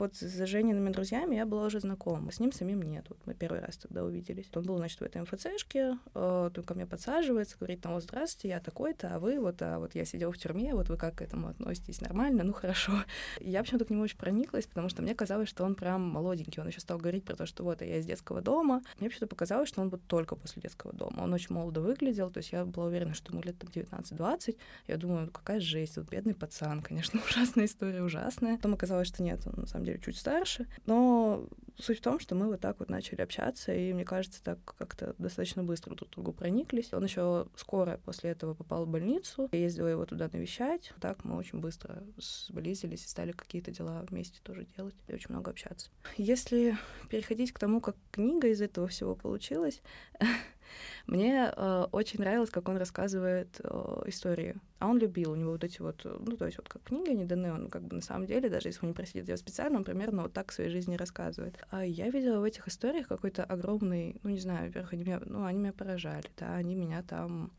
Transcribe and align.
вот 0.00 0.16
с 0.16 0.46
Жениными 0.46 0.90
друзьями 0.90 1.36
я 1.36 1.46
была 1.46 1.66
уже 1.66 1.80
знакома, 1.80 2.32
с 2.32 2.40
ним 2.40 2.52
самим 2.52 2.82
нет. 2.82 3.04
Вот 3.08 3.18
мы 3.26 3.34
первый 3.34 3.60
раз 3.60 3.76
тогда 3.76 4.04
увиделись. 4.04 4.50
Он 4.54 4.64
был, 4.64 4.78
значит, 4.78 4.98
в 5.00 5.04
этой 5.04 5.22
МФЦшке, 5.22 5.98
э, 6.14 6.50
он 6.56 6.62
ко 6.64 6.74
мне 6.74 6.86
подсаживается, 6.86 7.56
говорит, 7.58 7.84
вот, 7.84 8.02
здравствуйте, 8.02 8.48
я 8.48 8.60
такой-то, 8.60 9.14
а 9.14 9.18
вы, 9.18 9.38
вот, 9.38 9.60
а 9.62 9.78
вот 9.78 9.94
я 9.94 10.04
сидел 10.04 10.32
в 10.32 10.38
тюрьме, 10.38 10.74
вот 10.74 10.88
вы 10.88 10.96
как 10.96 11.16
к 11.16 11.22
этому 11.22 11.48
относитесь? 11.48 12.00
Нормально? 12.00 12.44
Ну, 12.44 12.52
хорошо. 12.52 12.92
Я 13.40 13.62
почему-то 13.62 13.84
к 13.84 13.90
нему 13.90 14.02
очень 14.02 14.16
прониклась, 14.16 14.66
потому 14.66 14.88
что 14.88 15.02
мне 15.02 15.14
казалось, 15.14 15.48
что 15.48 15.64
он 15.64 15.74
прям 15.74 16.02
молоденький. 16.02 16.60
Он 16.60 16.68
еще 16.68 16.80
стал 16.80 16.98
говорить 16.98 17.24
про 17.24 17.36
то, 17.36 17.46
что 17.46 17.62
вот, 17.64 17.82
а 17.82 17.84
я 17.84 17.98
из 17.98 18.06
детского 18.06 18.40
дома. 18.40 18.82
Мне 18.98 19.08
почему-то 19.08 19.26
показалось, 19.26 19.68
что 19.68 19.82
он 19.82 19.90
вот 19.90 20.00
только 20.06 20.34
после 20.36 20.62
детского 20.62 20.92
дома. 20.92 21.20
Он 21.20 21.32
очень 21.32 21.54
молодо 21.54 21.80
выглядел, 21.80 22.30
то 22.30 22.38
есть 22.38 22.52
я 22.52 22.64
была 22.64 22.86
уверена, 22.86 23.14
что 23.14 23.32
ему 23.32 23.42
лет 23.42 23.58
там 23.58 23.70
19-20. 23.70 24.56
Я 24.88 24.96
думаю, 24.96 25.26
ну, 25.26 25.30
какая 25.30 25.60
жесть, 25.60 25.96
вот 25.96 26.08
бедный 26.08 26.34
пацан, 26.34 26.82
конечно, 26.82 27.20
ужасная 27.28 27.66
история, 27.66 28.02
ужасная. 28.02 28.56
Потом 28.56 28.74
оказалось, 28.74 29.08
что 29.08 29.22
нет, 29.22 29.40
он 29.46 29.60
на 29.60 29.66
самом 29.66 29.84
деле 29.84 29.89
чуть 29.98 30.16
старше. 30.16 30.66
Но 30.86 31.46
суть 31.78 31.98
в 31.98 32.02
том, 32.02 32.18
что 32.20 32.34
мы 32.34 32.48
вот 32.48 32.60
так 32.60 32.78
вот 32.78 32.88
начали 32.88 33.22
общаться, 33.22 33.72
и 33.72 33.92
мне 33.92 34.04
кажется, 34.04 34.42
так 34.42 34.58
как-то 34.78 35.14
достаточно 35.18 35.62
быстро 35.62 35.94
друг 35.94 36.10
другу 36.10 36.32
прониклись. 36.32 36.92
Он 36.92 37.04
еще 37.04 37.46
скоро 37.56 37.98
после 38.04 38.30
этого 38.30 38.54
попал 38.54 38.84
в 38.84 38.88
больницу. 38.88 39.48
Я 39.52 39.58
ездила 39.58 39.88
его 39.88 40.04
туда 40.06 40.28
навещать. 40.32 40.92
Так 41.00 41.24
мы 41.24 41.36
очень 41.36 41.60
быстро 41.60 42.02
сблизились 42.16 43.04
и 43.04 43.08
стали 43.08 43.32
какие-то 43.32 43.70
дела 43.70 44.04
вместе 44.08 44.40
тоже 44.42 44.66
делать 44.76 44.94
и 45.08 45.14
очень 45.14 45.30
много 45.30 45.50
общаться. 45.50 45.90
Если 46.16 46.76
переходить 47.08 47.52
к 47.52 47.58
тому, 47.58 47.80
как 47.80 47.96
книга 48.10 48.48
из 48.48 48.60
этого 48.60 48.88
всего 48.88 49.14
получилась, 49.14 49.82
Мне 51.06 51.52
э, 51.54 51.86
очень 51.92 52.20
нравилось, 52.20 52.50
как 52.50 52.68
он 52.68 52.76
рассказывает 52.76 53.60
э, 53.62 54.02
истории. 54.06 54.56
А 54.78 54.88
он 54.88 54.98
любил, 54.98 55.32
у 55.32 55.34
него 55.34 55.52
вот 55.52 55.64
эти 55.64 55.80
вот, 55.82 56.04
ну, 56.04 56.36
то 56.36 56.46
есть 56.46 56.58
вот 56.58 56.68
как 56.68 56.82
книги 56.82 57.10
они 57.10 57.24
даны, 57.24 57.52
он 57.52 57.68
как 57.68 57.82
бы 57.82 57.96
на 57.96 58.02
самом 58.02 58.26
деле, 58.26 58.48
даже 58.48 58.68
если 58.68 58.80
вы 58.80 58.88
не 58.88 58.94
просите 58.94 59.22
делать 59.22 59.40
специально, 59.40 59.78
он 59.78 59.84
примерно 59.84 60.22
вот 60.22 60.32
так 60.32 60.50
в 60.50 60.54
своей 60.54 60.70
жизни 60.70 60.96
рассказывает. 60.96 61.58
А 61.70 61.84
я 61.84 62.08
видела 62.10 62.40
в 62.40 62.44
этих 62.44 62.66
историях 62.68 63.08
какой-то 63.08 63.44
огромный, 63.44 64.16
ну, 64.22 64.30
не 64.30 64.38
знаю, 64.38 64.66
во-первых, 64.66 64.92
они 64.92 65.04
меня, 65.04 65.20
ну, 65.24 65.44
они 65.44 65.58
меня 65.58 65.72
поражали, 65.72 66.26
да, 66.38 66.54
они 66.54 66.74
меня 66.74 67.02
там 67.02 67.52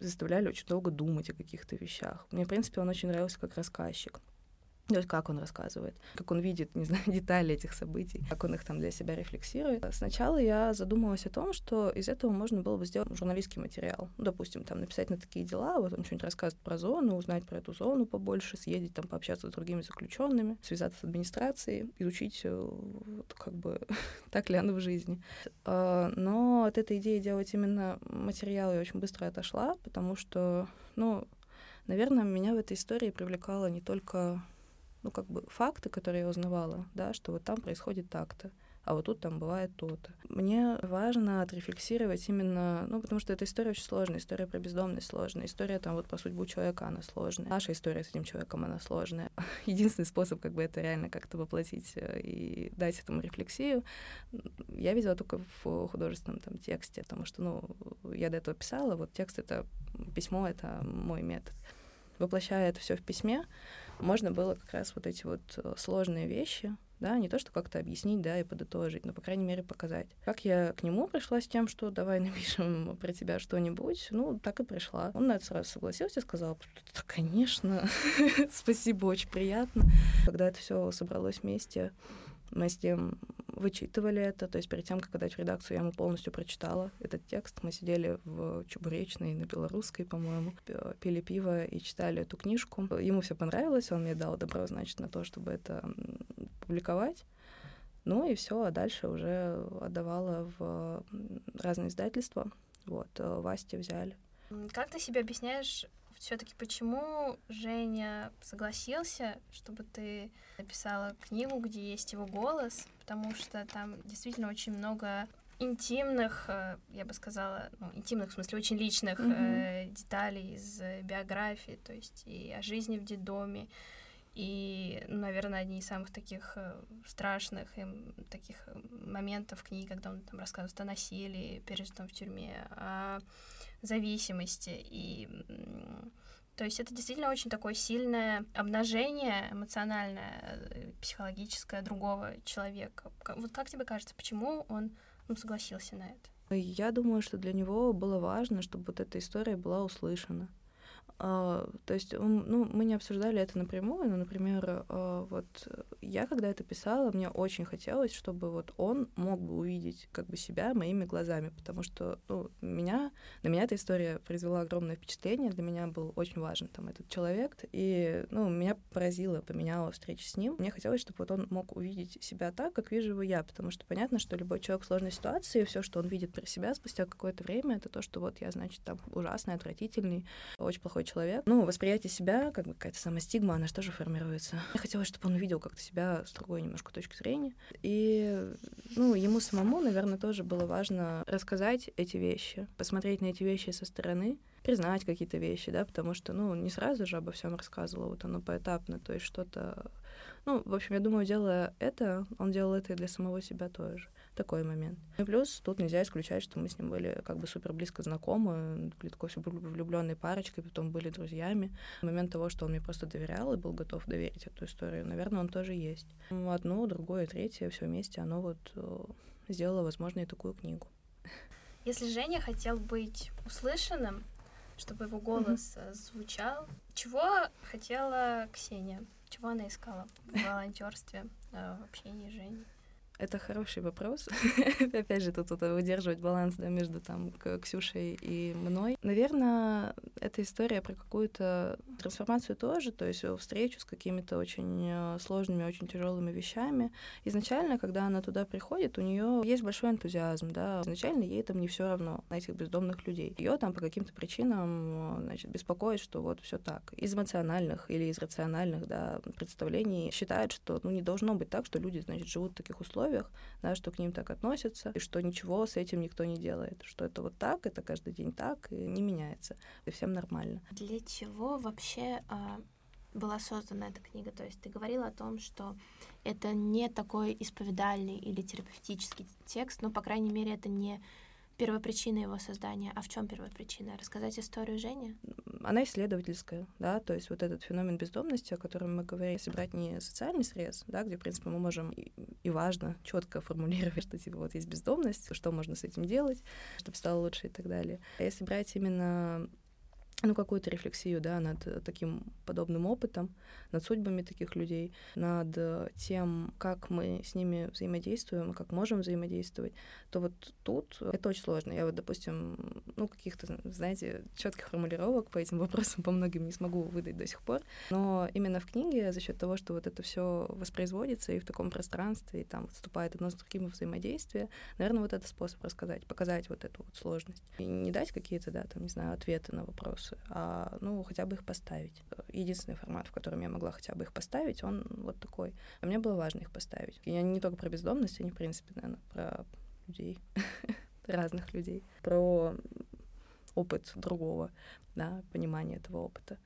заставляли 0.00 0.48
очень 0.48 0.66
долго 0.66 0.90
думать 0.90 1.30
о 1.30 1.34
каких-то 1.34 1.76
вещах. 1.76 2.26
Мне, 2.30 2.44
в 2.44 2.48
принципе, 2.48 2.80
он 2.80 2.88
очень 2.88 3.08
нравился 3.08 3.40
как 3.40 3.56
рассказчик. 3.56 4.20
То 4.88 4.96
есть 4.96 5.08
как 5.08 5.30
он 5.30 5.38
рассказывает, 5.38 5.96
как 6.14 6.30
он 6.30 6.40
видит, 6.40 6.74
не 6.74 6.84
знаю, 6.84 7.02
детали 7.06 7.54
этих 7.54 7.72
событий, 7.72 8.22
как 8.28 8.44
он 8.44 8.54
их 8.54 8.64
там 8.64 8.80
для 8.80 8.90
себя 8.90 9.14
рефлексирует. 9.14 9.82
Сначала 9.92 10.36
я 10.36 10.74
задумалась 10.74 11.24
о 11.24 11.30
том, 11.30 11.54
что 11.54 11.88
из 11.88 12.08
этого 12.08 12.32
можно 12.32 12.60
было 12.60 12.76
бы 12.76 12.84
сделать 12.84 13.08
журналистский 13.16 13.62
материал. 13.62 14.10
Ну, 14.18 14.24
допустим, 14.24 14.62
там 14.64 14.80
написать 14.80 15.08
на 15.08 15.16
такие 15.16 15.46
дела, 15.46 15.80
вот 15.80 15.94
он 15.94 16.04
что-нибудь 16.04 16.24
рассказывает 16.24 16.62
про 16.62 16.76
зону, 16.76 17.16
узнать 17.16 17.46
про 17.46 17.58
эту 17.58 17.72
зону 17.72 18.04
побольше, 18.04 18.58
съездить 18.58 18.92
там 18.92 19.08
пообщаться 19.08 19.48
с 19.48 19.50
другими 19.50 19.80
заключенными, 19.80 20.58
связаться 20.62 21.00
с 21.00 21.04
администрацией, 21.04 21.90
изучить, 21.98 22.42
э, 22.44 22.54
вот, 22.54 23.32
как 23.32 23.54
бы, 23.54 23.80
так 24.30 24.50
ли 24.50 24.56
оно 24.56 24.74
в 24.74 24.80
жизни. 24.80 25.18
А, 25.64 26.12
но 26.14 26.64
от 26.64 26.76
этой 26.76 26.98
идеи 26.98 27.20
делать 27.20 27.54
именно 27.54 27.98
материал 28.02 28.74
я 28.74 28.80
очень 28.80 29.00
быстро 29.00 29.26
отошла, 29.26 29.76
потому 29.82 30.14
что, 30.14 30.68
ну, 30.94 31.26
наверное, 31.86 32.24
меня 32.24 32.52
в 32.52 32.58
этой 32.58 32.74
истории 32.74 33.08
привлекало 33.08 33.70
не 33.70 33.80
только 33.80 34.42
ну, 35.04 35.10
как 35.10 35.26
бы 35.26 35.44
факты, 35.48 35.90
которые 35.90 36.22
я 36.22 36.28
узнавала, 36.28 36.86
да, 36.94 37.12
что 37.12 37.32
вот 37.32 37.44
там 37.44 37.60
происходит 37.60 38.08
так-то, 38.08 38.50
а 38.84 38.94
вот 38.94 39.04
тут 39.04 39.20
там 39.20 39.38
бывает 39.38 39.70
то-то. 39.76 40.12
Мне 40.28 40.78
важно 40.82 41.42
отрефлексировать 41.42 42.26
именно, 42.28 42.86
ну, 42.88 43.00
потому 43.00 43.20
что 43.20 43.32
эта 43.32 43.44
история 43.44 43.70
очень 43.70 43.84
сложная, 43.84 44.18
история 44.18 44.46
про 44.46 44.58
бездомность 44.58 45.06
сложная, 45.06 45.46
история 45.46 45.78
там 45.78 45.94
вот 45.94 46.06
про 46.06 46.18
судьбу 46.18 46.44
человека, 46.46 46.86
она 46.86 47.02
сложная. 47.02 47.48
Наша 47.48 47.72
история 47.72 48.02
с 48.02 48.08
этим 48.08 48.24
человеком, 48.24 48.64
она 48.64 48.80
сложная. 48.80 49.30
Единственный 49.66 50.06
способ 50.06 50.40
как 50.40 50.52
бы 50.52 50.62
это 50.62 50.80
реально 50.80 51.10
как-то 51.10 51.36
воплотить 51.36 51.92
э, 51.96 52.20
и 52.20 52.72
дать 52.76 52.98
этому 52.98 53.20
рефлексию, 53.20 53.84
я 54.68 54.94
видела 54.94 55.14
только 55.14 55.40
в 55.62 55.88
художественном 55.88 56.40
там 56.40 56.58
тексте, 56.58 57.02
потому 57.02 57.26
что, 57.26 57.42
ну, 57.42 57.76
я 58.12 58.30
до 58.30 58.38
этого 58.38 58.54
писала, 58.54 58.96
вот 58.96 59.12
текст— 59.12 59.38
это 59.38 59.66
письмо, 60.14 60.48
это 60.48 60.80
мой 60.82 61.22
метод. 61.22 61.54
Воплощая 62.18 62.68
это 62.68 62.80
все 62.80 62.96
в 62.96 63.02
письме, 63.02 63.44
можно 64.00 64.30
было 64.30 64.54
как 64.54 64.72
раз 64.72 64.92
вот 64.94 65.06
эти 65.06 65.24
вот 65.24 65.40
э, 65.56 65.74
сложные 65.76 66.26
вещи, 66.26 66.76
да, 67.00 67.18
не 67.18 67.28
то, 67.28 67.38
что 67.38 67.52
как-то 67.52 67.78
объяснить, 67.78 68.20
да, 68.20 68.38
и 68.38 68.44
подытожить, 68.44 69.04
но, 69.04 69.12
по 69.12 69.20
крайней 69.20 69.44
мере, 69.44 69.62
показать. 69.62 70.06
Как 70.24 70.44
я 70.44 70.72
к 70.72 70.82
нему 70.82 71.06
пришла 71.06 71.40
с 71.40 71.46
тем, 71.46 71.68
что 71.68 71.90
давай 71.90 72.20
напишем 72.20 72.96
про 73.00 73.12
тебя 73.12 73.38
что-нибудь, 73.38 74.08
ну, 74.10 74.38
так 74.38 74.60
и 74.60 74.64
пришла. 74.64 75.10
Он 75.14 75.26
на 75.26 75.36
это 75.36 75.44
сразу 75.44 75.68
согласился 75.68 76.20
и 76.20 76.22
сказал, 76.22 76.58
да, 76.94 77.02
конечно, 77.06 77.88
спасибо, 78.52 79.06
очень 79.06 79.28
приятно. 79.28 79.84
Когда 80.24 80.48
это 80.48 80.58
все 80.58 80.90
собралось 80.92 81.42
вместе, 81.42 81.92
мы 82.54 82.68
с 82.68 82.82
ним 82.82 83.18
вычитывали 83.48 84.20
это, 84.20 84.48
то 84.48 84.58
есть 84.58 84.68
перед 84.68 84.84
тем, 84.84 85.00
как 85.00 85.14
отдать 85.14 85.34
в 85.34 85.38
редакцию, 85.38 85.76
я 85.76 85.82
ему 85.82 85.92
полностью 85.92 86.32
прочитала 86.32 86.90
этот 87.00 87.26
текст. 87.26 87.62
Мы 87.62 87.72
сидели 87.72 88.18
в 88.24 88.64
Чебуречной 88.66 89.34
на 89.34 89.44
белорусской, 89.44 90.04
по-моему, 90.04 90.52
пили 91.00 91.20
пиво 91.20 91.64
и 91.64 91.80
читали 91.80 92.22
эту 92.22 92.36
книжку. 92.36 92.82
Ему 92.96 93.20
все 93.20 93.34
понравилось, 93.34 93.92
он 93.92 94.02
мне 94.02 94.14
дал 94.14 94.36
добро, 94.36 94.66
значит, 94.66 95.00
на 95.00 95.08
то, 95.08 95.24
чтобы 95.24 95.52
это 95.52 95.84
публиковать. 96.60 97.24
Ну 98.04 98.28
и 98.28 98.34
все, 98.34 98.62
а 98.64 98.70
дальше 98.70 99.08
уже 99.08 99.66
отдавала 99.80 100.52
в 100.58 101.04
разные 101.58 101.88
издательства. 101.88 102.50
Вот, 102.84 103.08
э, 103.18 103.40
Васти 103.40 103.76
взяли. 103.76 104.16
Как 104.72 104.90
ты 104.90 104.98
себе 105.00 105.20
объясняешь 105.20 105.86
все-таки 106.18 106.54
почему 106.56 107.38
Женя 107.48 108.32
согласился, 108.40 109.38
чтобы 109.52 109.84
ты 109.84 110.30
написала 110.58 111.16
книгу, 111.20 111.58
где 111.58 111.80
есть 111.80 112.12
его 112.12 112.26
голос, 112.26 112.86
потому 113.00 113.34
что 113.34 113.66
там 113.72 114.00
действительно 114.02 114.48
очень 114.48 114.72
много 114.76 115.28
интимных, 115.58 116.44
э, 116.48 116.76
я 116.90 117.04
бы 117.04 117.14
сказала, 117.14 117.70
ну, 117.78 117.90
интимных, 117.94 118.30
в 118.30 118.34
смысле, 118.34 118.58
очень 118.58 118.76
личных 118.76 119.20
mm-hmm. 119.20 119.86
э, 119.86 119.86
деталей 119.90 120.54
из 120.54 120.80
биографии, 121.02 121.78
то 121.84 121.92
есть 121.92 122.24
и 122.26 122.52
о 122.52 122.62
жизни 122.62 122.98
в 122.98 123.04
детдоме, 123.04 123.68
и, 124.34 125.04
наверное, 125.08 125.60
одни 125.60 125.78
из 125.78 125.86
самых 125.86 126.10
таких 126.10 126.54
э, 126.56 126.82
страшных 127.06 127.78
и 127.78 127.84
таких 128.30 128.68
моментов 128.90 129.62
книги, 129.62 129.86
когда 129.86 130.10
он 130.10 130.20
там 130.20 130.40
рассказывает 130.40 130.80
о 130.80 130.84
насилии, 130.84 131.62
пережитом 131.66 132.08
в 132.08 132.12
тюрьме, 132.12 132.66
о 132.70 133.20
зависимости. 133.82 134.70
И 134.74 135.28
то 136.56 136.64
есть 136.64 136.78
это 136.80 136.94
действительно 136.94 137.30
очень 137.30 137.50
такое 137.50 137.74
сильное 137.74 138.44
обнажение 138.54 139.50
эмоциональное, 139.50 140.68
э, 140.70 140.92
психологическое 141.00 141.82
другого 141.82 142.34
человека. 142.44 143.12
Вот 143.36 143.52
как 143.52 143.68
тебе 143.68 143.84
кажется, 143.84 144.14
почему 144.14 144.64
он 144.68 144.96
ну, 145.28 145.36
согласился 145.36 145.96
на 145.96 146.04
это? 146.04 146.56
Я 146.56 146.92
думаю, 146.92 147.22
что 147.22 147.38
для 147.38 147.52
него 147.52 147.92
было 147.92 148.18
важно, 148.18 148.62
чтобы 148.62 148.84
вот 148.86 149.00
эта 149.00 149.18
история 149.18 149.56
была 149.56 149.82
услышана. 149.82 150.48
А, 151.18 151.70
то 151.86 151.94
есть, 151.94 152.12
ну, 152.12 152.64
мы 152.64 152.84
не 152.84 152.94
обсуждали 152.94 153.40
это 153.40 153.56
напрямую, 153.56 154.10
но, 154.10 154.16
например, 154.16 154.84
а, 154.88 155.24
вот 155.30 155.46
я, 156.00 156.26
когда 156.26 156.48
это 156.48 156.64
писала, 156.64 157.12
мне 157.12 157.28
очень 157.28 157.64
хотелось, 157.64 158.12
чтобы 158.12 158.50
вот 158.50 158.72
он 158.76 159.08
мог 159.14 159.40
бы 159.40 159.54
увидеть 159.56 160.08
как 160.10 160.26
бы 160.26 160.36
себя 160.36 160.74
моими 160.74 161.04
глазами, 161.04 161.50
потому 161.56 161.82
что, 161.82 162.18
ну, 162.28 162.50
меня, 162.60 163.12
на 163.42 163.48
меня 163.48 163.62
эта 163.62 163.76
история 163.76 164.18
произвела 164.18 164.62
огромное 164.62 164.96
впечатление, 164.96 165.50
для 165.50 165.62
меня 165.62 165.86
был 165.86 166.12
очень 166.16 166.40
важен 166.40 166.66
там 166.68 166.88
этот 166.88 167.08
человек, 167.08 167.56
и, 167.70 168.26
ну, 168.30 168.48
меня 168.48 168.76
поразило, 168.92 169.40
поменяла 169.40 169.92
встреча 169.92 170.28
с 170.28 170.36
ним. 170.36 170.56
Мне 170.58 170.72
хотелось, 170.72 171.00
чтобы 171.00 171.16
вот 171.18 171.30
он 171.30 171.46
мог 171.50 171.76
увидеть 171.76 172.18
себя 172.22 172.50
так, 172.50 172.72
как 172.72 172.90
вижу 172.90 173.10
его 173.10 173.22
я, 173.22 173.44
потому 173.44 173.70
что 173.70 173.86
понятно, 173.86 174.18
что 174.18 174.36
любой 174.36 174.58
человек 174.58 174.84
в 174.84 174.86
сложной 174.86 175.12
ситуации, 175.12 175.62
все, 175.64 175.80
что 175.82 176.00
он 176.00 176.08
видит 176.08 176.32
про 176.32 176.44
себя 176.44 176.74
спустя 176.74 177.06
какое-то 177.06 177.44
время, 177.44 177.76
это 177.76 177.88
то, 177.88 178.02
что 178.02 178.18
вот 178.18 178.40
я, 178.40 178.50
значит, 178.50 178.82
там 178.82 178.98
ужасный, 179.12 179.54
отвратительный, 179.54 180.26
очень 180.58 180.80
плохой 180.80 181.03
человек. 181.04 181.42
Ну, 181.46 181.64
восприятие 181.64 182.10
себя, 182.10 182.50
как 182.50 182.66
бы 182.66 182.74
какая-то 182.74 182.98
сама 182.98 183.20
стигма, 183.20 183.54
она 183.54 183.66
же 183.66 183.74
тоже 183.74 183.92
формируется. 183.92 184.60
Я 184.74 184.80
хотела, 184.80 185.04
чтобы 185.04 185.28
он 185.28 185.34
увидел 185.34 185.60
как-то 185.60 185.80
себя 185.80 186.24
с 186.26 186.32
другой 186.32 186.62
немножко 186.62 186.92
точки 186.92 187.16
зрения. 187.16 187.54
И, 187.82 188.52
ну, 188.96 189.14
ему 189.14 189.40
самому, 189.40 189.80
наверное, 189.80 190.18
тоже 190.18 190.44
было 190.44 190.66
важно 190.66 191.24
рассказать 191.26 191.90
эти 191.96 192.16
вещи, 192.16 192.66
посмотреть 192.76 193.20
на 193.20 193.26
эти 193.26 193.42
вещи 193.42 193.70
со 193.70 193.84
стороны, 193.84 194.38
признать 194.62 195.04
какие-то 195.04 195.36
вещи, 195.36 195.70
да, 195.70 195.84
потому 195.84 196.14
что, 196.14 196.32
ну, 196.32 196.54
не 196.54 196.70
сразу 196.70 197.06
же 197.06 197.18
обо 197.18 197.32
всем 197.32 197.54
рассказывала, 197.54 198.08
вот 198.08 198.24
оно 198.24 198.40
поэтапно, 198.40 198.98
то 198.98 199.12
есть 199.12 199.24
что-то... 199.24 199.90
Ну, 200.46 200.62
в 200.64 200.74
общем, 200.74 200.94
я 200.94 201.00
думаю, 201.00 201.26
делая 201.26 201.74
это, 201.78 202.26
он 202.38 202.50
делал 202.50 202.74
это 202.74 202.92
и 202.92 202.96
для 202.96 203.08
самого 203.08 203.40
себя 203.40 203.68
тоже 203.68 204.08
такой 204.34 204.64
момент. 204.64 204.98
И 205.18 205.24
плюс 205.24 205.60
тут 205.60 205.78
нельзя 205.78 206.02
исключать, 206.02 206.42
что 206.42 206.58
мы 206.58 206.68
с 206.68 206.78
ним 206.78 206.90
были 206.90 207.20
как 207.24 207.38
бы 207.38 207.46
супер 207.46 207.72
близко 207.72 208.02
знакомы, 208.02 208.92
были 209.00 209.10
такой 209.10 209.30
влюбленной 209.36 210.16
парочкой, 210.16 210.64
потом 210.64 210.90
были 210.90 211.10
друзьями. 211.10 211.70
Момент 212.02 212.32
того, 212.32 212.48
что 212.48 212.64
он 212.64 212.72
мне 212.72 212.80
просто 212.80 213.06
доверял 213.06 213.52
и 213.52 213.56
был 213.56 213.72
готов 213.72 214.04
доверить 214.06 214.46
эту 214.46 214.64
историю, 214.64 215.06
наверное, 215.06 215.40
он 215.40 215.48
тоже 215.48 215.72
есть. 215.72 216.06
Одно, 216.30 216.86
другое, 216.86 217.26
третье, 217.26 217.70
все 217.70 217.86
вместе, 217.86 218.20
оно 218.20 218.40
вот 218.40 218.72
э, 218.76 219.04
сделало, 219.48 219.82
возможно, 219.82 220.20
и 220.20 220.26
такую 220.26 220.54
книгу. 220.54 220.86
Если 221.84 222.08
Женя 222.08 222.40
хотел 222.40 222.78
быть 222.78 223.30
услышанным, 223.44 224.24
чтобы 224.78 225.04
его 225.04 225.20
голос 225.20 225.76
mm-hmm. 225.76 225.94
звучал, 225.94 226.66
чего 226.94 227.22
хотела 227.70 228.48
Ксения? 228.52 229.04
Чего 229.28 229.48
она 229.48 229.68
искала 229.68 230.06
в 230.26 230.42
волонтерстве, 230.42 231.26
э, 231.52 231.76
в 231.80 231.84
общении 231.84 232.30
с 232.30 232.32
Женей? 232.32 232.64
Это 233.24 233.38
хороший 233.38 233.82
вопрос. 233.82 234.28
Опять 234.92 235.22
же, 235.22 235.32
тут, 235.32 235.48
тут 235.48 235.62
выдерживать 235.62 236.18
баланс 236.18 236.56
да, 236.56 236.68
между 236.68 237.00
там 237.00 237.32
Ксюшей 237.62 238.18
и 238.20 238.52
мной. 238.54 238.98
Наверное, 239.02 239.94
эта 240.20 240.42
история 240.42 240.82
про 240.82 240.92
какую-то 240.92 241.78
трансформацию 241.98 242.54
тоже, 242.54 242.92
то 242.92 243.06
есть 243.06 243.24
встречу 243.38 243.80
с 243.80 243.86
какими-то 243.86 244.36
очень 244.36 244.90
э, 244.90 245.18
сложными, 245.20 245.64
очень 245.64 245.88
тяжелыми 245.88 246.32
вещами. 246.32 246.92
Изначально, 247.24 247.78
когда 247.78 248.06
она 248.06 248.20
туда 248.20 248.44
приходит, 248.44 248.98
у 248.98 249.00
нее 249.00 249.40
есть 249.42 249.62
большой 249.62 249.92
энтузиазм, 249.92 250.50
да. 250.50 250.82
Изначально 250.82 251.22
ей 251.24 251.42
там 251.42 251.62
не 251.62 251.66
все 251.66 251.84
равно 251.88 252.24
на 252.28 252.36
этих 252.36 252.54
бездомных 252.54 253.06
людей. 253.06 253.34
Ее 253.38 253.56
там 253.56 253.72
по 253.72 253.80
каким-то 253.80 254.12
причинам, 254.12 255.20
э, 255.20 255.22
значит, 255.22 255.50
беспокоит, 255.50 256.00
что 256.00 256.20
вот 256.20 256.42
все 256.42 256.58
так. 256.58 256.92
Из 256.94 257.14
эмоциональных 257.14 257.90
или 257.90 258.04
из 258.04 258.18
рациональных, 258.18 258.86
да, 258.86 259.20
представлений 259.34 260.10
считают, 260.12 260.52
что 260.52 260.78
ну 260.82 260.90
не 260.90 261.00
должно 261.00 261.34
быть 261.34 261.48
так, 261.48 261.64
что 261.64 261.78
люди, 261.78 262.00
значит, 262.00 262.28
живут 262.28 262.52
в 262.52 262.56
таких 262.56 262.82
условиях 262.82 263.13
условиях, 263.14 263.30
да, 263.62 263.74
что 263.74 263.90
к 263.90 263.98
ним 263.98 264.12
так 264.12 264.30
относятся, 264.30 264.90
и 264.90 264.98
что 264.98 265.20
ничего 265.20 265.66
с 265.66 265.76
этим 265.76 266.00
никто 266.00 266.24
не 266.24 266.36
делает, 266.36 266.82
что 266.84 267.04
это 267.04 267.22
вот 267.22 267.36
так, 267.38 267.66
это 267.66 267.82
каждый 267.82 268.12
день 268.12 268.32
так, 268.32 268.70
и 268.72 268.86
не 268.86 269.02
меняется, 269.02 269.56
и 269.86 269.90
всем 269.90 270.12
нормально. 270.12 270.60
Для 270.72 271.00
чего 271.00 271.58
вообще 271.58 272.22
а, 272.28 272.60
была 273.14 273.38
создана 273.38 273.88
эта 273.88 274.00
книга? 274.00 274.30
То 274.30 274.44
есть 274.44 274.60
ты 274.60 274.68
говорила 274.68 275.06
о 275.06 275.12
том, 275.12 275.38
что 275.38 275.76
это 276.24 276.52
не 276.52 276.88
такой 276.88 277.36
исповедальный 277.40 278.16
или 278.16 278.42
терапевтический 278.42 279.26
текст, 279.46 279.82
но, 279.82 279.90
по 279.90 280.02
крайней 280.02 280.32
мере, 280.32 280.54
это 280.54 280.68
не 280.68 281.02
первопричина 281.56 282.18
его 282.18 282.38
создания. 282.38 282.92
А 282.94 283.02
в 283.02 283.08
чем 283.08 283.26
первопричина? 283.26 283.96
Рассказать 283.96 284.38
историю 284.38 284.78
Жени? 284.78 285.16
Она 285.62 285.84
исследовательская, 285.84 286.66
да, 286.78 287.00
то 287.00 287.14
есть 287.14 287.30
вот 287.30 287.42
этот 287.42 287.62
феномен 287.62 287.96
бездомности, 287.96 288.54
о 288.54 288.58
котором 288.58 288.96
мы 288.96 289.04
говорим, 289.04 289.32
если 289.32 289.50
брать 289.50 289.72
не 289.72 290.00
социальный 290.00 290.44
срез, 290.44 290.84
да, 290.86 291.04
где, 291.04 291.16
в 291.16 291.20
принципе, 291.20 291.48
мы 291.48 291.58
можем 291.58 291.90
и, 291.90 292.12
и 292.42 292.50
важно 292.50 292.96
четко 293.02 293.40
формулировать, 293.40 294.02
что 294.02 294.18
типа 294.18 294.36
вот 294.36 294.54
есть 294.54 294.68
бездомность, 294.68 295.34
что 295.34 295.52
можно 295.52 295.74
с 295.74 295.84
этим 295.84 296.04
делать, 296.04 296.42
чтобы 296.78 296.96
стало 296.96 297.20
лучше 297.20 297.46
и 297.46 297.50
так 297.50 297.66
далее. 297.66 298.00
А 298.18 298.22
если 298.22 298.44
брать 298.44 298.74
именно 298.76 299.48
ну, 300.26 300.34
какую-то 300.34 300.70
рефлексию, 300.70 301.20
да, 301.20 301.40
над 301.40 301.84
таким 301.84 302.24
подобным 302.46 302.86
опытом, 302.86 303.34
над 303.72 303.84
судьбами 303.84 304.22
таких 304.22 304.56
людей, 304.56 304.92
над 305.14 305.56
тем, 305.96 306.54
как 306.58 306.90
мы 306.90 307.22
с 307.24 307.34
ними 307.34 307.68
взаимодействуем, 307.72 308.54
как 308.54 308.72
можем 308.72 309.00
взаимодействовать, 309.00 309.72
то 310.10 310.20
вот 310.20 310.32
тут 310.62 310.98
это 311.00 311.28
очень 311.28 311.42
сложно. 311.42 311.72
Я 311.72 311.86
вот, 311.86 311.94
допустим, 311.94 312.82
ну, 312.96 313.08
каких-то, 313.08 313.58
знаете, 313.64 314.24
четких 314.36 314.68
формулировок 314.68 315.30
по 315.30 315.38
этим 315.38 315.58
вопросам 315.64 316.02
по 316.02 316.10
многим 316.10 316.44
не 316.44 316.52
смогу 316.52 316.82
выдать 316.82 317.16
до 317.16 317.26
сих 317.26 317.42
пор. 317.42 317.62
Но 317.90 318.28
именно 318.34 318.60
в 318.60 318.66
книге 318.66 319.12
за 319.12 319.20
счет 319.20 319.38
того, 319.38 319.56
что 319.56 319.74
вот 319.74 319.86
это 319.86 320.02
все 320.02 320.46
воспроизводится 320.48 321.32
и 321.32 321.38
в 321.38 321.44
таком 321.44 321.70
пространстве, 321.70 322.42
и 322.42 322.44
там 322.44 322.68
вступает 322.68 323.14
одно 323.14 323.30
с 323.30 323.34
другим 323.34 323.68
взаимодействие, 323.68 324.48
наверное, 324.78 325.02
вот 325.02 325.12
это 325.12 325.26
способ 325.26 325.62
рассказать, 325.62 326.06
показать 326.06 326.48
вот 326.48 326.64
эту 326.64 326.84
вот 326.84 326.94
сложность. 326.94 327.42
И 327.58 327.64
не 327.64 327.90
дать 327.90 328.12
какие-то, 328.12 328.50
да, 328.50 328.64
там, 328.64 328.82
не 328.82 328.88
знаю, 328.88 329.14
ответы 329.14 329.54
на 329.54 329.64
вопросы, 329.64 330.13
а, 330.28 330.76
ну, 330.80 331.02
хотя 331.02 331.26
бы 331.26 331.36
их 331.36 331.44
поставить. 331.44 332.02
Единственный 332.32 332.76
формат, 332.76 333.06
в 333.06 333.12
котором 333.12 333.40
я 333.40 333.48
могла 333.48 333.70
хотя 333.70 333.94
бы 333.94 334.04
их 334.04 334.12
поставить, 334.12 334.64
он 334.64 334.84
вот 334.88 335.18
такой. 335.18 335.54
А 335.80 335.86
мне 335.86 335.98
было 335.98 336.14
важно 336.14 336.40
их 336.40 336.50
поставить. 336.50 337.00
Я 337.04 337.22
не 337.22 337.40
только 337.40 337.56
про 337.56 337.68
бездомность, 337.68 338.20
они, 338.20 338.30
в 338.30 338.36
принципе, 338.36 338.72
наверное, 338.74 339.00
про 339.12 339.46
людей, 339.86 340.18
разных 341.06 341.52
людей, 341.54 341.84
про 342.02 342.54
опыт 343.54 343.92
другого, 343.94 344.50
да, 344.94 345.22
понимание 345.32 345.78
этого 345.78 345.98
опыта. 345.98 346.38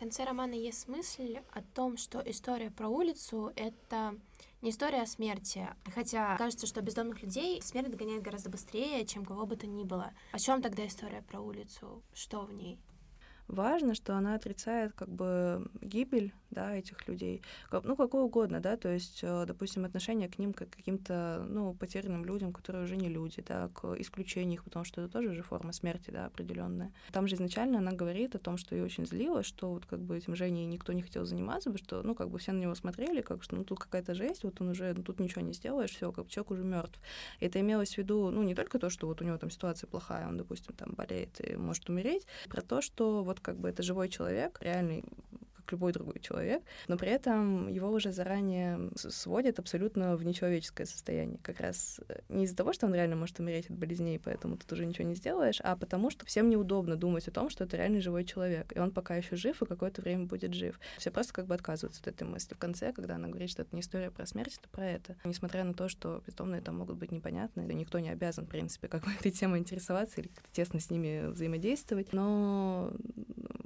Конце 0.00 0.24
романа 0.24 0.54
есть 0.54 0.88
мысль 0.88 1.40
о 1.52 1.60
том, 1.60 1.98
что 1.98 2.22
история 2.24 2.70
про 2.70 2.88
улицу— 2.88 3.52
это 3.54 4.14
не 4.62 4.70
история 4.70 5.02
о 5.02 5.06
смерти. 5.06 5.68
Хотя 5.94 6.38
кажется, 6.38 6.66
что 6.66 6.80
бездомных 6.80 7.20
людей 7.22 7.60
смерть 7.60 7.90
догоняет 7.90 8.22
гораздо 8.22 8.48
быстрее, 8.48 9.04
чем 9.04 9.26
кого 9.26 9.44
бы 9.44 9.56
то 9.56 9.66
ни 9.66 9.84
было. 9.84 10.14
О 10.32 10.38
чем 10.38 10.62
тогда 10.62 10.86
история 10.86 11.20
про 11.20 11.40
улицу? 11.42 12.02
Что 12.14 12.46
в 12.46 12.52
ней? 12.54 12.78
важно, 13.46 13.94
что 13.94 14.16
она 14.16 14.36
отрицает 14.36 14.92
как 14.94 15.10
бы 15.10 15.68
гибель 15.82 16.32
да, 16.50 16.74
этих 16.74 17.06
людей, 17.08 17.42
ну, 17.70 17.96
какое 17.96 18.22
угодно, 18.22 18.60
да, 18.60 18.76
то 18.76 18.88
есть, 18.88 19.20
э, 19.22 19.44
допустим, 19.46 19.84
отношение 19.84 20.28
к 20.28 20.38
ним 20.38 20.52
как 20.52 20.70
к 20.70 20.76
каким-то, 20.76 21.44
ну, 21.48 21.74
потерянным 21.74 22.24
людям, 22.24 22.52
которые 22.52 22.84
уже 22.84 22.96
не 22.96 23.08
люди, 23.08 23.42
да, 23.46 23.68
к 23.68 23.94
исключению 24.00 24.54
их, 24.54 24.64
потому 24.64 24.84
что 24.84 25.02
это 25.02 25.12
тоже 25.12 25.34
же 25.34 25.42
форма 25.42 25.72
смерти, 25.72 26.10
да, 26.10 26.26
определенная. 26.26 26.92
Там 27.12 27.26
же 27.26 27.34
изначально 27.36 27.78
она 27.78 27.92
говорит 27.92 28.34
о 28.34 28.38
том, 28.38 28.56
что 28.56 28.74
ее 28.74 28.84
очень 28.84 29.06
злило, 29.06 29.42
что 29.42 29.70
вот 29.70 29.86
как 29.86 30.00
бы 30.00 30.16
этим 30.16 30.34
Женей 30.34 30.66
никто 30.66 30.92
не 30.92 31.02
хотел 31.02 31.24
заниматься, 31.24 31.76
что, 31.76 32.02
ну, 32.02 32.14
как 32.14 32.30
бы 32.30 32.38
все 32.38 32.52
на 32.52 32.60
него 32.60 32.74
смотрели, 32.74 33.20
как 33.20 33.42
что, 33.42 33.56
ну, 33.56 33.64
тут 33.64 33.78
какая-то 33.78 34.14
жесть, 34.14 34.44
вот 34.44 34.60
он 34.60 34.70
уже, 34.70 34.94
ну, 34.94 35.02
тут 35.02 35.20
ничего 35.20 35.42
не 35.42 35.52
сделаешь, 35.52 35.90
все, 35.90 36.12
как 36.12 36.28
человек 36.28 36.50
уже 36.52 36.64
мертв. 36.64 37.00
Это 37.40 37.60
имелось 37.60 37.94
в 37.94 37.98
виду, 37.98 38.30
ну, 38.30 38.42
не 38.42 38.54
только 38.54 38.78
то, 38.78 38.90
что 38.90 39.06
вот 39.06 39.20
у 39.20 39.24
него 39.24 39.38
там 39.38 39.50
ситуация 39.50 39.88
плохая, 39.88 40.28
он, 40.28 40.36
допустим, 40.36 40.74
там 40.74 40.92
болеет 40.92 41.40
и 41.40 41.56
может 41.56 41.88
умереть, 41.88 42.26
про 42.48 42.62
то, 42.62 42.80
что 42.80 43.22
вот 43.24 43.40
как 43.40 43.58
бы 43.58 43.68
это 43.68 43.82
живой 43.82 44.08
человек, 44.08 44.58
реальный 44.60 45.04
любой 45.72 45.92
другой 45.92 46.20
человек, 46.20 46.62
но 46.88 46.96
при 46.96 47.10
этом 47.10 47.68
его 47.68 47.90
уже 47.90 48.12
заранее 48.12 48.90
сводят 48.96 49.58
абсолютно 49.58 50.16
в 50.16 50.24
нечеловеческое 50.24 50.86
состояние. 50.86 51.38
Как 51.42 51.60
раз 51.60 52.00
э, 52.08 52.20
не 52.28 52.44
из-за 52.44 52.56
того, 52.56 52.72
что 52.72 52.86
он 52.86 52.94
реально 52.94 53.16
может 53.16 53.38
умереть 53.38 53.70
от 53.70 53.76
болезней, 53.76 54.20
поэтому 54.22 54.56
тут 54.56 54.72
уже 54.72 54.86
ничего 54.86 55.06
не 55.06 55.14
сделаешь, 55.14 55.60
а 55.62 55.76
потому 55.76 56.10
что 56.10 56.26
всем 56.26 56.48
неудобно 56.48 56.96
думать 56.96 57.26
о 57.28 57.30
том, 57.30 57.50
что 57.50 57.64
это 57.64 57.76
реальный 57.76 58.00
живой 58.00 58.24
человек, 58.24 58.74
и 58.74 58.78
он 58.78 58.90
пока 58.90 59.16
еще 59.16 59.36
жив 59.36 59.60
и 59.62 59.66
какое-то 59.66 60.02
время 60.02 60.26
будет 60.26 60.54
жив. 60.54 60.78
Все 60.98 61.10
просто 61.10 61.32
как 61.32 61.46
бы 61.46 61.54
отказываются 61.54 62.00
от 62.00 62.08
этой 62.08 62.26
мысли. 62.26 62.54
В 62.54 62.58
конце, 62.58 62.92
когда 62.92 63.16
она 63.16 63.28
говорит, 63.28 63.50
что 63.50 63.62
это 63.62 63.74
не 63.74 63.80
история 63.80 64.10
про 64.10 64.26
смерть, 64.26 64.58
это 64.58 64.68
про 64.68 64.86
это. 64.86 65.16
Несмотря 65.24 65.64
на 65.64 65.74
то, 65.74 65.88
что 65.88 66.22
бездомные 66.26 66.60
там 66.60 66.76
могут 66.78 66.96
быть 66.96 67.12
непонятны, 67.12 67.62
никто 67.62 67.98
не 67.98 68.10
обязан, 68.10 68.46
в 68.46 68.48
принципе, 68.48 68.88
как 68.88 69.04
бы 69.04 69.10
этой 69.12 69.30
темой 69.30 69.60
интересоваться 69.60 70.20
или 70.20 70.30
тесно 70.52 70.80
с 70.80 70.90
ними 70.90 71.28
взаимодействовать, 71.28 72.12
но 72.12 72.92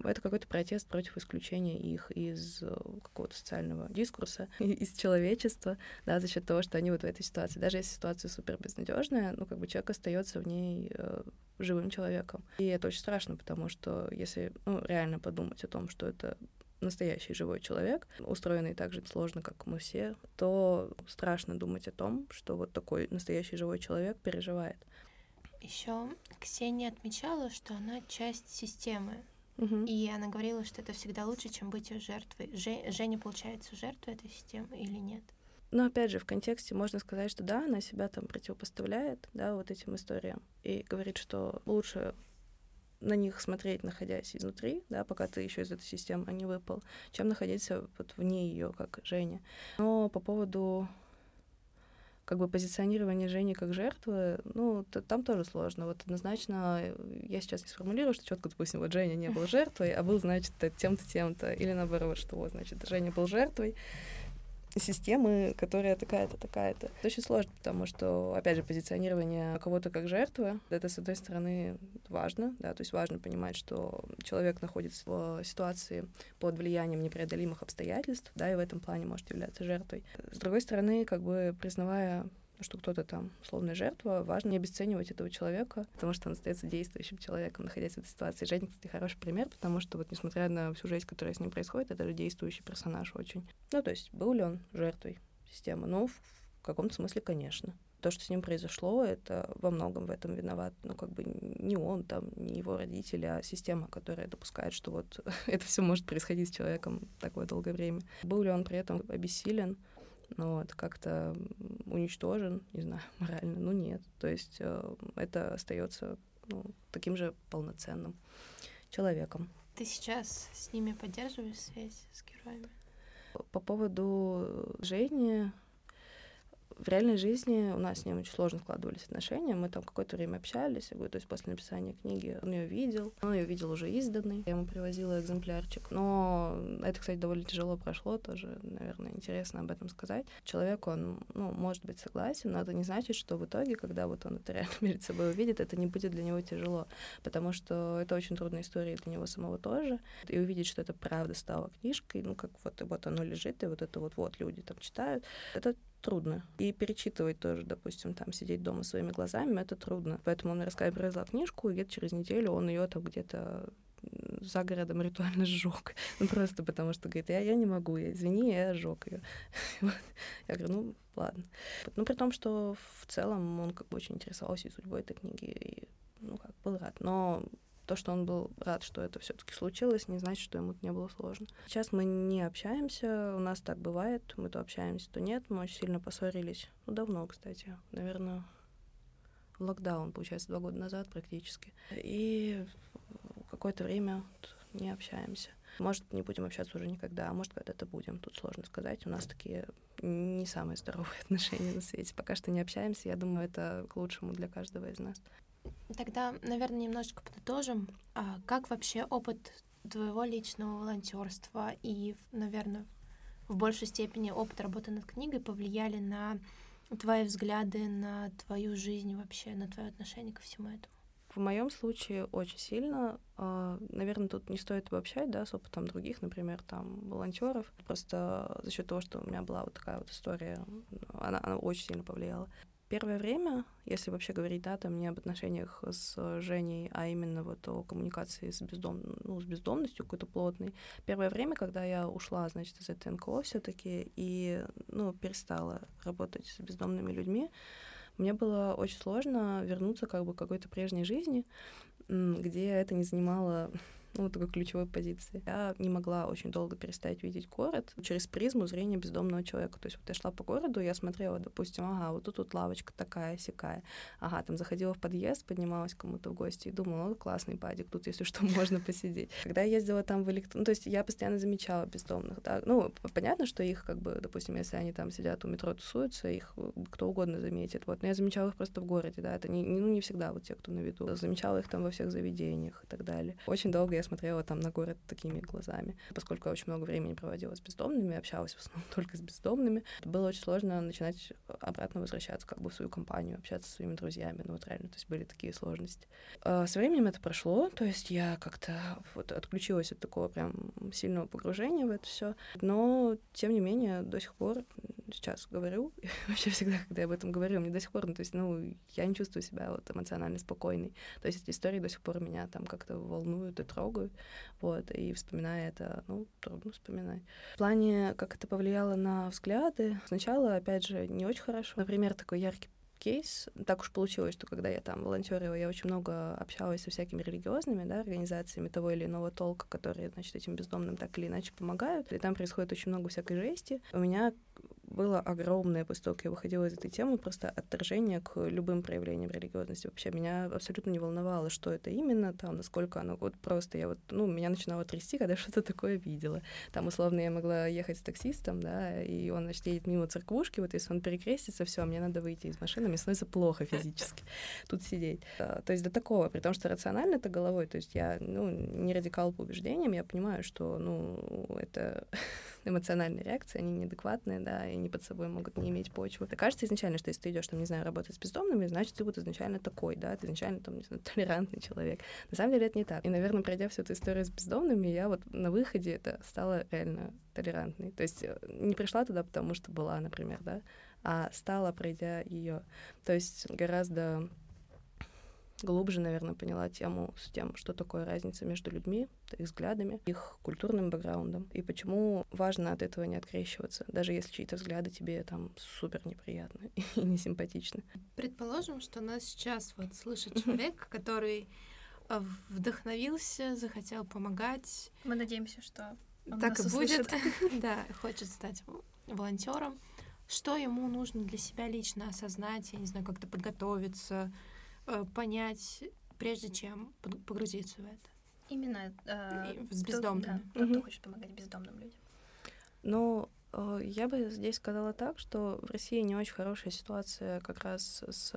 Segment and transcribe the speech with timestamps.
[0.09, 6.29] это какой-то протест против исключения их из э, какого-то социального дискурса, из человечества, да, за
[6.29, 7.59] счет того, что они вот в этой ситуации.
[7.59, 11.23] Даже если ситуация супер безнадежная, ну, как бы человек остается в ней э,
[11.59, 12.45] живым человеком.
[12.59, 16.37] И это очень страшно, потому что если ну, реально подумать о том, что это
[16.81, 22.27] настоящий живой человек, устроенный так же сложно, как мы все, то страшно думать о том,
[22.31, 24.77] что вот такой настоящий живой человек переживает.
[25.61, 29.25] Еще Ксения отмечала, что она часть системы,
[29.59, 32.51] И она говорила, что это всегда лучше, чем быть её жертвой.
[32.55, 35.23] Же- Женя, получается, жертва этой системы или нет?
[35.71, 39.71] Но опять же, в контексте можно сказать, что да, она себя там противопоставляет, да, вот
[39.71, 42.14] этим историям, и говорит, что лучше
[43.01, 47.29] на них смотреть, находясь изнутри, да, пока ты еще из этой системы не выпал, чем
[47.29, 49.43] находиться вот вне ее, как Женя.
[49.79, 50.88] Но по поводу
[52.25, 55.87] как бы позиционирования Жени как жертвы, ну, т- там тоже сложно.
[55.87, 56.95] Вот однозначно э,
[57.29, 60.53] я сейчас не сформулирую, что четко, допустим, вот Женя не был жертвой, а был, значит,
[60.77, 61.53] тем-то, тем-то.
[61.53, 63.75] Или наоборот, что вот, значит, Женя был жертвой,
[64.81, 66.87] системы, которая такая-то, такая-то.
[66.87, 71.79] Это очень сложно, потому что, опять же, позиционирование кого-то как жертвы, это, с одной стороны,
[72.09, 76.07] важно, да, то есть важно понимать, что человек находится в ситуации
[76.41, 80.03] под влиянием непреодолимых обстоятельств, да, и в этом плане может являться жертвой.
[80.31, 82.27] С другой стороны, как бы признавая
[82.61, 87.19] что кто-то там условная жертва, важно не обесценивать этого человека, потому что он остается действующим
[87.19, 88.47] человеком, находясь в этой ситуации.
[88.47, 91.90] Женя, кстати, хороший пример, потому что вот несмотря на всю жизнь, которая с ним происходит,
[91.90, 93.47] это же действующий персонаж очень.
[93.73, 95.19] Ну, то есть был ли он жертвой
[95.51, 95.87] системы?
[95.87, 97.75] Ну, в каком-то смысле, конечно.
[98.01, 101.77] То, что с ним произошло, это во многом в этом виноват, ну, как бы не
[101.77, 106.49] он там, не его родители, а система, которая допускает, что вот это все может происходить
[106.49, 108.03] с человеком такое долгое время.
[108.23, 109.79] Был ли он при этом обессилен?
[110.37, 111.37] Ну, вот, как-то
[111.87, 114.03] уничтожен, не знаю, морально, ну нет.
[114.18, 116.18] То есть э, это остается
[116.49, 118.16] ну, таким же полноценным
[118.90, 119.51] человеком.
[119.75, 122.68] Ты сейчас с ними поддерживаешь связь с героями?
[123.51, 125.51] По поводу Жени,
[126.79, 129.55] в реальной жизни у нас с ним очень сложно складывались отношения.
[129.55, 130.89] Мы там какое-то время общались.
[130.91, 133.13] Я говорю, то есть после написания книги он ее видел.
[133.23, 134.43] Он ее видел уже изданный.
[134.47, 135.91] Я ему привозила экземплярчик.
[135.91, 138.19] Но это, кстати, довольно тяжело прошло.
[138.19, 140.27] Тоже, наверное, интересно об этом сказать.
[140.45, 144.27] Человек, он, ну, может быть согласен, но это не значит, что в итоге, когда вот
[144.27, 146.89] он это реально перед собой увидит, это не будет для него тяжело.
[147.23, 150.01] Потому что это очень трудная история для него самого тоже.
[150.29, 153.83] И увидеть, что это правда стало книжкой, ну, как вот, вот оно лежит, и вот
[153.83, 156.43] это вот-вот люди там читают, это трудно.
[156.59, 160.21] И перечитывать тоже, допустим, там сидеть дома своими глазами, это трудно.
[160.25, 163.73] Поэтому он рассказывал, книжку, и где-то через неделю он ее там где-то
[164.40, 165.95] за городом ритуально сжег.
[166.21, 169.23] Ну, просто потому что, говорит, я, я не могу, я, извини, я сжег ее.
[170.49, 171.45] Я говорю, ну, ладно.
[171.97, 175.45] Ну, при том, что в целом он как бы очень интересовался и судьбой этой книги,
[175.45, 175.88] и,
[176.21, 177.01] ну, как был рад.
[177.01, 177.43] Но
[177.87, 181.09] то, что он был рад, что это все-таки случилось, не значит, что ему не было
[181.09, 181.47] сложно.
[181.66, 185.77] Сейчас мы не общаемся, у нас так бывает, мы то общаемся, то нет, мы очень
[185.77, 186.68] сильно поссорились.
[186.87, 188.42] Ну, давно, кстати, наверное,
[189.59, 191.73] в локдаун, получается, два года назад практически.
[191.90, 192.64] И
[193.51, 194.25] какое-то время
[194.73, 195.51] не общаемся.
[195.79, 198.18] Может, не будем общаться уже никогда, а может, когда-то будем.
[198.18, 199.07] Тут сложно сказать.
[199.07, 199.66] У нас такие
[200.03, 202.14] не самые здоровые отношения на свете.
[202.14, 203.09] Пока что не общаемся.
[203.09, 205.20] Я думаю, это к лучшему для каждого из нас.
[205.96, 207.88] Тогда, наверное, немножечко подытожим.
[208.14, 212.87] А как вообще опыт твоего личного волонтерства и, наверное,
[213.48, 216.38] в большей степени опыт работы над книгой повлияли на
[216.98, 220.92] твои взгляды, на твою жизнь вообще, на твое отношение ко всему этому?
[221.29, 223.18] В моем случае очень сильно.
[223.37, 227.72] Наверное, тут не стоит обобщать, да, с опытом других, например, там, волонтеров.
[227.87, 230.64] Просто за счет того, что у меня была вот такая вот история,
[231.12, 232.48] она, она очень сильно повлияла.
[232.88, 237.66] Первое время, если вообще говорить, да, там не об отношениях с Женей, а именно вот
[237.66, 239.01] о коммуникации с, бездом...
[239.25, 240.75] ну, с бездомностью какой-то плотной,
[241.07, 246.47] первое время, когда я ушла, значит, из этой НКО все таки и, ну, перестала работать
[246.47, 247.51] с бездомными людьми,
[248.18, 251.44] мне было очень сложно вернуться как бы к какой-то прежней жизни,
[252.09, 253.73] где это не занимало
[254.16, 255.42] ну, такой ключевой позиции.
[255.46, 259.79] Я не могла очень долго перестать видеть город через призму зрения бездомного человека.
[259.79, 262.92] То есть вот я шла по городу, я смотрела, допустим, ага, вот тут вот лавочка
[262.96, 263.83] такая, сякая.
[264.20, 268.07] Ага, там заходила в подъезд, поднималась кому-то в гости и думала, ну, классный падик, тут,
[268.07, 269.31] если что, можно посидеть.
[269.42, 270.59] Когда я ездила там в электро...
[270.59, 272.62] Ну, то есть я постоянно замечала бездомных, да.
[272.64, 276.55] Ну, понятно, что их, как бы, допустим, если они там сидят у метро, тусуются, их
[276.90, 278.03] кто угодно заметит, вот.
[278.03, 280.55] Но я замечала их просто в городе, да, это не, ну, не всегда вот те,
[280.55, 281.14] кто на виду.
[281.16, 283.37] Замечала их там во всех заведениях и так далее.
[283.46, 285.97] Очень долго я смотрела там на город такими глазами.
[286.14, 290.29] Поскольку я очень много времени проводила с бездомными, общалась в основном только с бездомными, было
[290.29, 294.43] очень сложно начинать обратно возвращаться как бы в свою компанию, общаться со своими друзьями.
[294.45, 296.07] Ну вот реально, то есть были такие сложности.
[296.43, 298.73] А со временем это прошло, то есть я как-то
[299.14, 302.35] вот отключилась от такого прям сильного погружения в это все.
[302.61, 304.64] Но, тем не менее, до сих пор
[305.14, 305.92] сейчас говорю,
[306.29, 308.74] вообще всегда, когда я об этом говорю, мне до сих пор, ну, то есть, ну,
[308.90, 310.94] я не чувствую себя вот эмоционально спокойной.
[311.20, 314.12] То есть эти истории до сих пор меня там как-то волнуют и трогают.
[314.61, 317.22] Вот, и вспоминая это, ну, трудно вспоминать.
[317.55, 321.74] В плане, как это повлияло на взгляды, сначала, опять же, не очень хорошо.
[321.77, 322.68] Например, такой яркий
[323.05, 323.48] кейс.
[323.66, 327.85] Так уж получилось, что когда я там волонтерила, я очень много общалась со всякими религиозными
[327.85, 332.12] да, организациями того или иного толка, которые, значит, этим бездомным так или иначе помогают.
[332.12, 333.83] И там происходит очень много всякой жести.
[333.92, 334.33] У меня
[334.87, 339.31] было огромное, после того, как я выходила из этой темы, просто отторжение к любым проявлениям
[339.31, 339.87] религиозности.
[339.87, 343.99] Вообще меня абсолютно не волновало, что это именно, там, насколько оно вот просто, я вот,
[344.11, 346.42] ну, меня начинало трясти, когда что-то такое видела.
[346.73, 350.75] Там, условно, я могла ехать с таксистом, да, и он, значит, едет мимо церквушки, вот
[350.75, 354.25] если он перекрестится, все, мне надо выйти из машины, мне становится плохо физически
[354.68, 355.20] тут сидеть.
[355.38, 358.51] А, то есть до такого, при том, что рационально это головой, то есть я, ну,
[358.51, 362.07] не радикал по убеждениям, я понимаю, что, ну, это
[362.65, 366.27] эмоциональные реакции, они неадекватные, да, и они под собой могут не иметь почвы.
[366.27, 369.05] Это кажется изначально, что если ты идешь, там, не знаю, работать с бездомными, значит, ты
[369.05, 372.01] вот изначально такой, да, ты изначально, там, не знаю, толерантный человек.
[372.31, 373.05] На самом деле это не так.
[373.05, 377.12] И, наверное, пройдя всю эту историю с бездомными, я вот на выходе это стала реально
[377.35, 377.91] толерантной.
[377.91, 380.62] То есть э, не пришла туда, потому что была, например, да,
[381.03, 382.62] а стала, пройдя ее.
[383.05, 384.29] То есть гораздо
[385.62, 390.90] глубже, наверное, поняла тему с тем, что такое разница между людьми, их взглядами, их культурным
[390.90, 396.00] бэкграундом, и почему важно от этого не открещиваться, даже если чьи-то взгляды тебе там супер
[396.05, 397.82] неприятны и не симпатичны.
[398.16, 401.48] Предположим, что нас сейчас вот слышит человек, который
[402.09, 404.90] э, вдохновился, захотел помогать.
[405.05, 405.96] Мы надеемся, что
[406.30, 407.12] он так и будет.
[407.61, 408.62] да, хочет стать
[409.07, 409.78] волонтером.
[410.26, 414.32] Что ему нужно для себя лично осознать, я не знаю, как-то подготовиться,
[415.14, 415.85] понять,
[416.18, 416.93] прежде чем
[417.26, 418.11] погрузиться в это.
[418.49, 420.43] Именно э, с бездомными.
[420.55, 420.72] Да, угу.
[420.72, 421.99] кто хочет помогать бездомным людям.
[422.82, 423.34] Ну, Э,
[423.82, 428.34] я бы здесь сказала так, что в России не очень хорошая ситуация как раз с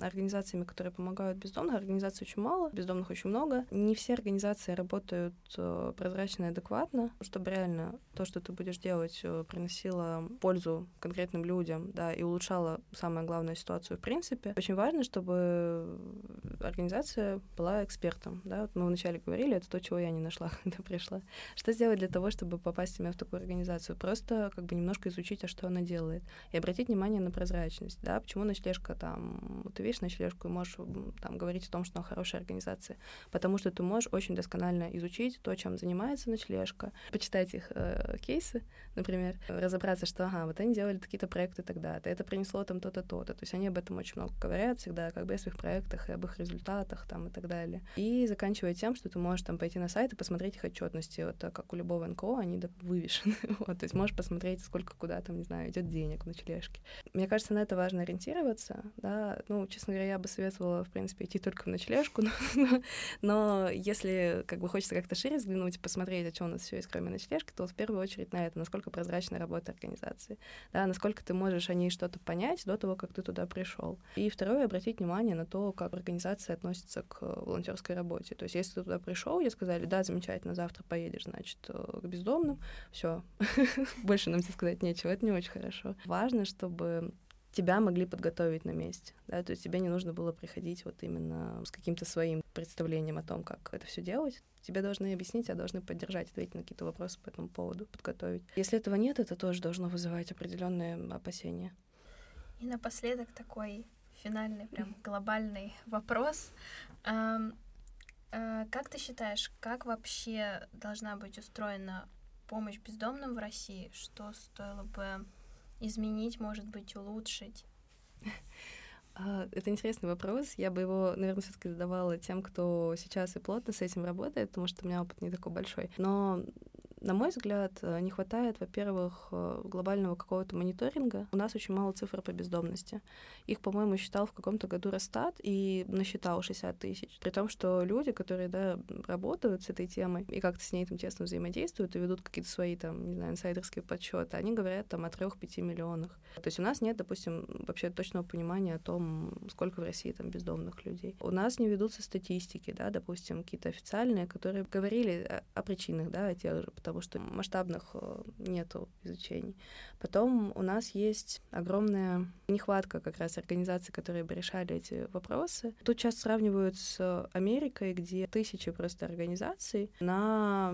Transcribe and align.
организациями, 0.00 0.64
которые 0.64 0.92
помогают 0.92 1.38
бездомным. 1.38 1.76
Организаций 1.76 2.26
очень 2.26 2.42
мало, 2.42 2.70
бездомных 2.70 3.10
очень 3.10 3.30
много. 3.30 3.64
Не 3.70 3.94
все 3.94 4.14
организации 4.14 4.72
работают 4.72 5.34
э, 5.56 5.92
прозрачно 5.96 6.46
и 6.46 6.48
адекватно, 6.48 7.10
чтобы 7.20 7.50
реально 7.50 7.98
то, 8.14 8.24
что 8.24 8.40
ты 8.40 8.52
будешь 8.52 8.78
делать, 8.78 9.20
э, 9.22 9.44
приносило 9.48 10.28
пользу 10.40 10.88
конкретным 11.00 11.44
людям, 11.44 11.92
да, 11.92 12.12
и 12.12 12.22
улучшало 12.22 12.80
самое 12.92 13.26
главное 13.26 13.54
ситуацию 13.54 13.98
в 13.98 14.00
принципе. 14.00 14.54
Очень 14.56 14.74
важно, 14.74 15.02
чтобы 15.02 15.98
организация 16.60 17.40
была 17.56 17.84
экспертом, 17.84 18.40
да. 18.44 18.62
Вот 18.62 18.74
мы 18.74 18.86
вначале 18.86 19.20
говорили, 19.24 19.56
это 19.56 19.68
то, 19.68 19.80
чего 19.80 19.98
я 19.98 20.10
не 20.10 20.20
нашла, 20.20 20.50
когда 20.62 20.82
пришла. 20.82 21.20
Что 21.54 21.72
сделать 21.72 21.98
для 21.98 22.08
того, 22.08 22.30
чтобы 22.30 22.58
попасть 22.58 22.98
именно 22.98 23.12
в 23.12 23.16
такую 23.16 23.40
организацию? 23.40 23.96
Просто 23.96 24.45
как 24.50 24.64
бы 24.64 24.74
немножко 24.74 25.08
изучить, 25.08 25.44
а 25.44 25.48
что 25.48 25.66
она 25.66 25.80
делает. 25.80 26.22
И 26.52 26.56
обратить 26.56 26.88
внимание 26.88 27.20
на 27.20 27.30
прозрачность, 27.30 27.98
да, 28.02 28.20
почему 28.20 28.44
ночлежка 28.44 28.94
там, 28.94 29.64
ты 29.74 29.82
видишь 29.82 30.00
ночлежку 30.00 30.48
и 30.48 30.50
можешь 30.50 30.76
там 31.20 31.38
говорить 31.38 31.66
о 31.66 31.70
том, 31.70 31.84
что 31.84 31.98
она 31.98 32.04
хорошая 32.06 32.40
организация, 32.40 32.96
потому 33.30 33.58
что 33.58 33.70
ты 33.70 33.82
можешь 33.82 34.08
очень 34.12 34.34
досконально 34.34 34.88
изучить 34.96 35.40
то, 35.42 35.54
чем 35.54 35.76
занимается 35.78 36.30
ночлежка, 36.30 36.92
почитать 37.12 37.54
их 37.54 37.70
э, 37.74 38.16
кейсы, 38.20 38.62
например, 38.94 39.36
разобраться, 39.48 40.06
что, 40.06 40.26
ага, 40.26 40.46
вот 40.46 40.60
они 40.60 40.74
делали 40.74 40.98
какие-то 40.98 41.26
проекты 41.26 41.62
тогда-то, 41.62 42.08
это 42.10 42.24
принесло 42.24 42.64
там 42.64 42.80
то-то, 42.80 43.02
то-то, 43.02 43.34
то 43.34 43.42
есть 43.42 43.54
они 43.54 43.68
об 43.68 43.78
этом 43.78 43.96
очень 43.96 44.14
много 44.16 44.34
говорят 44.40 44.80
всегда, 44.80 45.10
как 45.10 45.26
бы 45.26 45.34
о 45.34 45.38
своих 45.38 45.56
проектах 45.56 46.08
и 46.08 46.12
об 46.12 46.24
их 46.24 46.38
результатах 46.38 47.06
там 47.08 47.28
и 47.28 47.30
так 47.30 47.46
далее. 47.46 47.82
И 47.96 48.26
заканчивая 48.26 48.74
тем, 48.74 48.94
что 48.94 49.08
ты 49.08 49.18
можешь 49.18 49.44
там 49.44 49.58
пойти 49.58 49.78
на 49.78 49.88
сайт 49.88 50.12
и 50.12 50.16
посмотреть 50.16 50.56
их 50.56 50.64
отчетности, 50.64 51.22
вот 51.22 51.36
как 51.38 51.72
у 51.72 51.76
любого 51.76 52.06
НКО, 52.06 52.38
они 52.38 52.60
вывешены, 52.82 53.36
вот, 53.60 53.78
то 53.78 53.84
есть 53.84 53.94
можешь 53.94 54.16
посмотреть 54.16 54.35
смотреть, 54.36 54.62
сколько 54.62 54.94
куда 54.96 55.20
там, 55.22 55.38
не 55.38 55.44
знаю, 55.44 55.70
идет 55.70 55.88
денег 55.88 56.24
в 56.24 56.26
ночлежке. 56.26 56.80
Мне 57.14 57.26
кажется, 57.26 57.54
на 57.54 57.60
это 57.60 57.74
важно 57.74 58.02
ориентироваться, 58.02 58.84
да. 58.98 59.40
Ну, 59.48 59.66
честно 59.66 59.94
говоря, 59.94 60.08
я 60.08 60.18
бы 60.18 60.28
советовала, 60.28 60.84
в 60.84 60.90
принципе, 60.90 61.24
идти 61.24 61.38
только 61.38 61.62
в 61.62 61.66
ночлежку, 61.66 62.22
но, 62.22 62.30
но, 62.54 62.80
но 63.22 63.70
если 63.70 64.44
как 64.46 64.58
бы 64.58 64.68
хочется 64.68 64.94
как-то 64.94 65.14
шире 65.14 65.38
взглянуть 65.38 65.76
и 65.76 65.78
посмотреть, 65.78 66.28
о 66.28 66.32
чем 66.32 66.48
у 66.48 66.50
нас 66.50 66.62
все 66.62 66.76
есть, 66.76 66.88
кроме 66.88 67.10
ночлежки, 67.10 67.50
то 67.56 67.66
в 67.66 67.74
первую 67.74 68.00
очередь 68.00 68.32
на 68.32 68.46
это, 68.46 68.58
насколько 68.58 68.90
прозрачна 68.90 69.38
работа 69.38 69.72
организации, 69.72 70.38
да, 70.72 70.86
насколько 70.86 71.24
ты 71.24 71.32
можешь 71.32 71.70
о 71.70 71.74
ней 71.74 71.88
что-то 71.88 72.18
понять 72.18 72.64
до 72.66 72.76
того, 72.76 72.94
как 72.94 73.14
ты 73.14 73.22
туда 73.22 73.46
пришел. 73.46 73.98
И 74.16 74.28
второе, 74.28 74.66
обратить 74.66 74.98
внимание 74.98 75.34
на 75.34 75.46
то, 75.46 75.72
как 75.72 75.94
организация 75.94 76.54
относится 76.54 77.02
к 77.02 77.22
волонтерской 77.22 77.94
работе. 77.94 78.34
То 78.34 78.42
есть, 78.44 78.54
если 78.54 78.74
ты 78.74 78.82
туда 78.84 78.98
пришел, 78.98 79.40
и 79.40 79.48
сказали, 79.48 79.86
да, 79.86 80.02
замечательно, 80.02 80.54
завтра 80.54 80.82
поедешь, 80.84 81.24
значит, 81.24 81.58
к 81.66 82.04
бездомным, 82.04 82.60
все, 82.92 83.22
больше 84.16 84.30
нам 84.30 84.40
тебе 84.40 84.54
сказать 84.54 84.82
нечего, 84.82 85.10
это 85.10 85.26
не 85.26 85.32
очень 85.32 85.50
хорошо. 85.50 85.94
Важно, 86.06 86.46
чтобы 86.46 87.12
тебя 87.52 87.80
могли 87.80 88.06
подготовить 88.06 88.64
на 88.64 88.70
месте, 88.70 89.12
да, 89.26 89.42
то 89.42 89.50
есть 89.50 89.62
тебе 89.62 89.78
не 89.78 89.90
нужно 89.90 90.14
было 90.14 90.32
приходить 90.32 90.86
вот 90.86 91.02
именно 91.02 91.62
с 91.66 91.70
каким-то 91.70 92.06
своим 92.06 92.42
представлением 92.54 93.18
о 93.18 93.22
том, 93.22 93.42
как 93.42 93.68
это 93.72 93.84
все 93.84 94.00
делать. 94.00 94.42
Тебе 94.62 94.80
должны 94.80 95.12
объяснить, 95.12 95.50
а 95.50 95.54
должны 95.54 95.82
поддержать, 95.82 96.30
ответить 96.30 96.54
на 96.54 96.62
какие-то 96.62 96.86
вопросы 96.86 97.20
по 97.20 97.28
этому 97.28 97.48
поводу, 97.48 97.84
подготовить. 97.84 98.42
Если 98.56 98.78
этого 98.78 98.94
нет, 98.94 99.18
это 99.18 99.36
тоже 99.36 99.60
должно 99.60 99.88
вызывать 99.88 100.32
определенные 100.32 100.96
опасения. 101.12 101.74
И 102.58 102.64
напоследок 102.64 103.30
такой 103.32 103.86
финальный, 104.22 104.66
прям 104.68 104.96
глобальный 105.04 105.74
вопрос. 105.84 106.52
Эм, 107.04 107.54
э, 108.32 108.64
как 108.70 108.88
ты 108.88 108.96
считаешь, 108.96 109.52
как 109.60 109.84
вообще 109.84 110.66
должна 110.72 111.16
быть 111.16 111.36
устроена 111.36 112.08
помощь 112.46 112.78
бездомным 112.78 113.34
в 113.34 113.38
России? 113.38 113.90
Что 113.92 114.32
стоило 114.32 114.84
бы 114.84 115.26
изменить, 115.80 116.40
может 116.40 116.66
быть, 116.66 116.96
улучшить? 116.96 117.64
А, 119.18 119.48
это 119.50 119.70
интересный 119.70 120.10
вопрос. 120.10 120.54
Я 120.58 120.70
бы 120.70 120.82
его, 120.82 121.14
наверное, 121.16 121.40
все-таки 121.40 121.70
задавала 121.70 122.18
тем, 122.18 122.42
кто 122.42 122.94
сейчас 122.98 123.34
и 123.34 123.38
плотно 123.38 123.72
с 123.72 123.80
этим 123.80 124.04
работает, 124.04 124.50
потому 124.50 124.66
что 124.66 124.84
у 124.84 124.88
меня 124.88 125.00
опыт 125.00 125.22
не 125.22 125.30
такой 125.30 125.52
большой. 125.52 125.90
Но 125.96 126.42
на 127.06 127.14
мой 127.14 127.28
взгляд, 127.28 127.78
э, 127.82 128.00
не 128.00 128.10
хватает, 128.10 128.56
во-первых, 128.58 129.28
э, 129.30 129.60
глобального 129.64 130.16
какого-то 130.16 130.56
мониторинга. 130.56 131.28
У 131.32 131.36
нас 131.36 131.54
очень 131.54 131.74
мало 131.74 131.92
цифр 131.92 132.20
по 132.20 132.32
бездомности. 132.32 133.00
Их, 133.46 133.60
по-моему, 133.60 133.96
считал 133.96 134.26
в 134.26 134.32
каком-то 134.32 134.66
году 134.66 134.90
Росстат 134.90 135.36
и 135.42 135.84
насчитал 135.88 136.42
60 136.42 136.78
тысяч. 136.78 137.18
При 137.20 137.30
том, 137.30 137.48
что 137.48 137.84
люди, 137.84 138.10
которые 138.10 138.48
да, 138.48 138.78
работают 139.06 139.62
с 139.62 139.70
этой 139.70 139.86
темой 139.86 140.24
и 140.28 140.40
как-то 140.40 140.64
с 140.64 140.72
ней 140.72 140.84
там 140.84 140.98
тесно 140.98 141.24
взаимодействуют 141.26 141.94
и 141.94 142.00
ведут 142.00 142.22
какие-то 142.22 142.50
свои 142.50 142.74
там, 142.76 143.08
не 143.08 143.14
знаю, 143.14 143.32
инсайдерские 143.32 143.84
подсчеты, 143.84 144.36
они 144.36 144.52
говорят 144.52 144.88
там 144.88 145.04
о 145.04 145.08
3-5 145.08 145.62
миллионах. 145.62 146.18
То 146.34 146.48
есть 146.48 146.58
у 146.58 146.62
нас 146.62 146.80
нет, 146.80 146.96
допустим, 146.96 147.46
вообще 147.48 147.90
точного 147.90 148.24
понимания 148.24 148.74
о 148.74 148.78
том, 148.78 149.32
сколько 149.48 149.80
в 149.80 149.84
России 149.84 150.10
там 150.10 150.30
бездомных 150.30 150.84
людей. 150.84 151.16
У 151.20 151.30
нас 151.30 151.60
не 151.60 151.68
ведутся 151.68 152.02
статистики, 152.02 152.72
да, 152.72 152.90
допустим, 152.90 153.44
какие-то 153.44 153.68
официальные, 153.68 154.26
которые 154.26 154.64
говорили 154.64 155.22
о, 155.22 155.44
о 155.54 155.62
причинах, 155.62 156.10
да, 156.10 156.26
о 156.26 156.34
тех 156.34 156.62
же, 156.62 156.70
потому 156.74 156.95
потому 156.96 157.02
что 157.02 157.18
масштабных 157.34 157.90
э, 157.94 158.22
нету 158.38 158.88
изучений. 159.02 159.56
Потом 159.98 160.52
у 160.54 160.62
нас 160.62 160.90
есть 160.90 161.42
огромная 161.50 162.26
нехватка 162.48 163.00
как 163.00 163.18
раз 163.18 163.38
организаций, 163.38 163.92
которые 163.92 164.24
бы 164.24 164.34
решали 164.34 164.76
эти 164.76 165.08
вопросы. 165.12 165.74
Тут 165.84 165.98
часто 165.98 166.22
сравнивают 166.22 166.76
с 166.76 167.28
Америкой, 167.32 167.92
где 167.92 168.26
тысячи 168.26 168.70
просто 168.70 169.06
организаций 169.06 169.90
на... 170.00 170.72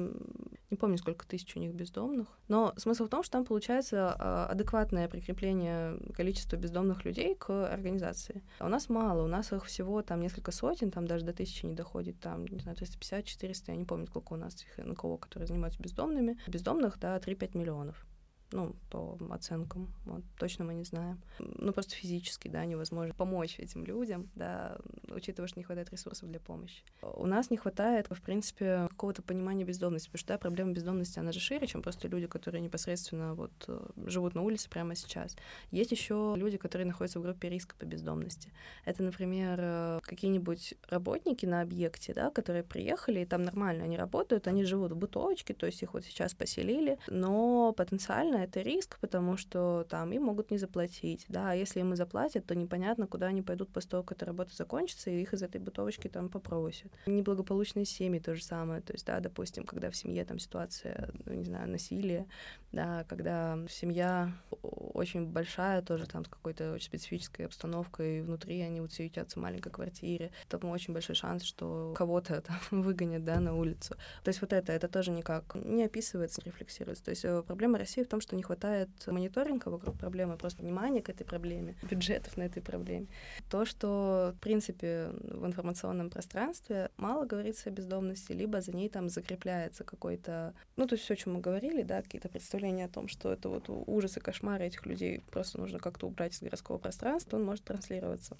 Не 0.70 0.76
помню, 0.76 0.96
сколько 0.96 1.26
тысяч 1.26 1.54
у 1.56 1.60
них 1.60 1.74
бездомных. 1.74 2.28
Но 2.48 2.72
смысл 2.76 3.06
в 3.06 3.08
том, 3.08 3.22
что 3.22 3.32
там 3.32 3.44
получается 3.44 4.14
а, 4.18 4.46
адекватное 4.46 5.08
прикрепление 5.08 5.98
количества 6.14 6.56
бездомных 6.56 7.04
людей 7.04 7.34
к 7.34 7.50
организации. 7.66 8.42
А 8.58 8.66
у 8.66 8.68
нас 8.68 8.88
мало, 8.88 9.24
у 9.24 9.26
нас 9.26 9.52
их 9.52 9.64
всего 9.66 10.02
там 10.02 10.20
несколько 10.20 10.50
сотен, 10.52 10.90
там 10.90 11.06
даже 11.06 11.24
до 11.24 11.32
тысячи 11.32 11.66
не 11.66 11.74
доходит, 11.74 12.20
там, 12.20 12.46
не 12.46 12.60
знаю, 12.60 12.76
350-400, 12.78 13.64
я 13.68 13.76
не 13.76 13.84
помню, 13.84 14.06
сколько 14.06 14.32
у 14.32 14.36
нас 14.36 14.56
их 14.62 14.84
НКО, 14.84 15.16
которые 15.16 15.46
занимаются 15.46 15.82
бездомными. 15.82 16.01
Бездомных, 16.46 16.98
да, 16.98 17.16
3-5 17.18 17.56
миллионов 17.56 18.04
ну, 18.52 18.74
по 18.90 19.18
оценкам, 19.30 19.88
вот, 20.04 20.22
точно 20.38 20.64
мы 20.64 20.74
не 20.74 20.84
знаем. 20.84 21.20
Ну, 21.38 21.72
просто 21.72 21.94
физически, 21.94 22.48
да, 22.48 22.64
невозможно 22.64 23.14
помочь 23.14 23.58
этим 23.58 23.84
людям, 23.84 24.28
да, 24.34 24.78
учитывая, 25.10 25.48
что 25.48 25.58
не 25.58 25.64
хватает 25.64 25.90
ресурсов 25.90 26.28
для 26.28 26.40
помощи. 26.40 26.82
У 27.02 27.26
нас 27.26 27.50
не 27.50 27.56
хватает, 27.56 28.06
в 28.10 28.20
принципе, 28.20 28.86
какого-то 28.90 29.22
понимания 29.22 29.64
бездомности, 29.64 30.08
потому 30.08 30.18
что, 30.18 30.28
да, 30.28 30.38
проблема 30.38 30.72
бездомности, 30.72 31.18
она 31.18 31.32
же 31.32 31.40
шире, 31.40 31.66
чем 31.66 31.82
просто 31.82 32.08
люди, 32.08 32.26
которые 32.26 32.60
непосредственно 32.60 33.34
вот 33.34 33.52
э, 33.68 33.86
живут 34.06 34.34
на 34.34 34.42
улице 34.42 34.68
прямо 34.68 34.94
сейчас. 34.94 35.36
Есть 35.70 35.92
еще 35.92 36.34
люди, 36.36 36.58
которые 36.58 36.86
находятся 36.86 37.18
в 37.18 37.22
группе 37.22 37.48
риска 37.48 37.74
по 37.78 37.84
бездомности. 37.84 38.52
Это, 38.84 39.02
например, 39.02 39.58
э, 39.60 40.00
какие-нибудь 40.02 40.74
работники 40.88 41.46
на 41.46 41.62
объекте, 41.62 42.14
да, 42.14 42.30
которые 42.30 42.62
приехали, 42.62 43.20
и 43.20 43.24
там 43.24 43.42
нормально 43.42 43.84
они 43.84 43.96
работают, 43.96 44.46
они 44.46 44.64
живут 44.64 44.92
в 44.92 44.96
бытовочке, 44.96 45.54
то 45.54 45.66
есть 45.66 45.82
их 45.82 45.94
вот 45.94 46.04
сейчас 46.04 46.34
поселили, 46.34 46.98
но 47.08 47.72
потенциально 47.72 48.41
это 48.42 48.60
риск, 48.60 48.98
потому 49.00 49.36
что 49.36 49.86
там 49.88 50.12
им 50.12 50.24
могут 50.24 50.50
не 50.50 50.58
заплатить, 50.58 51.24
да, 51.28 51.50
а 51.50 51.54
если 51.54 51.80
им 51.80 51.92
и 51.92 51.96
заплатят, 51.96 52.46
то 52.46 52.54
непонятно, 52.54 53.06
куда 53.06 53.26
они 53.26 53.42
пойдут 53.42 53.70
после 53.72 53.90
того, 53.90 54.02
как 54.02 54.18
эта 54.18 54.26
работа 54.26 54.54
закончится, 54.54 55.10
и 55.10 55.20
их 55.20 55.32
из 55.32 55.42
этой 55.42 55.60
бытовочки 55.60 56.08
там 56.08 56.28
попросят. 56.28 56.92
Неблагополучные 57.06 57.84
семьи 57.84 58.20
то 58.20 58.34
же 58.34 58.42
самое, 58.42 58.82
то 58.82 58.92
есть, 58.92 59.06
да, 59.06 59.20
допустим, 59.20 59.64
когда 59.64 59.90
в 59.90 59.96
семье 59.96 60.24
там 60.24 60.38
ситуация, 60.38 61.10
ну, 61.24 61.34
не 61.34 61.44
знаю, 61.44 61.68
насилие, 61.68 62.26
да, 62.72 63.04
когда 63.08 63.58
семья 63.68 64.32
очень 64.62 65.26
большая, 65.26 65.82
тоже 65.82 66.06
там 66.06 66.24
с 66.24 66.28
какой-то 66.28 66.72
очень 66.72 66.86
специфической 66.86 67.46
обстановкой, 67.46 68.22
внутри 68.22 68.60
они 68.60 68.80
вот 68.80 68.92
все 68.92 69.04
ютятся 69.04 69.38
в 69.38 69.42
маленькой 69.42 69.70
квартире, 69.70 70.30
там 70.48 70.64
очень 70.70 70.92
большой 70.92 71.14
шанс, 71.14 71.42
что 71.42 71.94
кого-то 71.96 72.40
там 72.42 72.56
выгонят, 72.82 73.24
да, 73.24 73.40
на 73.40 73.54
улицу. 73.54 73.96
То 74.24 74.28
есть 74.28 74.40
вот 74.40 74.52
это, 74.52 74.72
это 74.72 74.88
тоже 74.88 75.10
никак 75.10 75.54
не 75.54 75.84
описывается, 75.84 76.40
не 76.44 76.50
рефлексируется. 76.50 77.04
То 77.04 77.10
есть 77.10 77.24
э, 77.24 77.42
проблема 77.46 77.78
России 77.78 78.02
в 78.02 78.08
том, 78.08 78.20
что 78.20 78.31
не 78.36 78.42
хватает 78.42 78.88
мониторинга 79.06 79.68
вокруг 79.68 79.98
проблемы, 79.98 80.36
просто 80.36 80.62
внимания 80.62 81.02
к 81.02 81.08
этой 81.08 81.24
проблеме, 81.24 81.76
бюджетов 81.90 82.36
на 82.36 82.42
этой 82.42 82.62
проблеме. 82.62 83.06
То, 83.50 83.64
что, 83.64 84.32
в 84.36 84.40
принципе, 84.40 85.10
в 85.22 85.46
информационном 85.46 86.10
пространстве 86.10 86.90
мало 86.96 87.24
говорится 87.24 87.70
о 87.70 87.72
бездомности, 87.72 88.32
либо 88.32 88.60
за 88.60 88.72
ней 88.72 88.88
там 88.88 89.08
закрепляется 89.08 89.84
какой-то, 89.84 90.54
ну, 90.76 90.86
то 90.86 90.94
есть 90.94 91.04
все, 91.04 91.14
о 91.14 91.16
чем 91.16 91.34
мы 91.34 91.40
говорили, 91.40 91.82
да, 91.82 92.02
какие-то 92.02 92.28
представления 92.28 92.86
о 92.86 92.88
том, 92.88 93.08
что 93.08 93.32
это 93.32 93.48
вот 93.48 93.64
ужасы, 93.68 94.20
кошмары 94.20 94.66
этих 94.66 94.86
людей 94.86 95.22
просто 95.30 95.58
нужно 95.58 95.78
как-то 95.78 96.06
убрать 96.06 96.34
из 96.34 96.42
городского 96.42 96.78
пространства, 96.78 97.36
он 97.36 97.44
может 97.44 97.64
транслироваться 97.64 98.36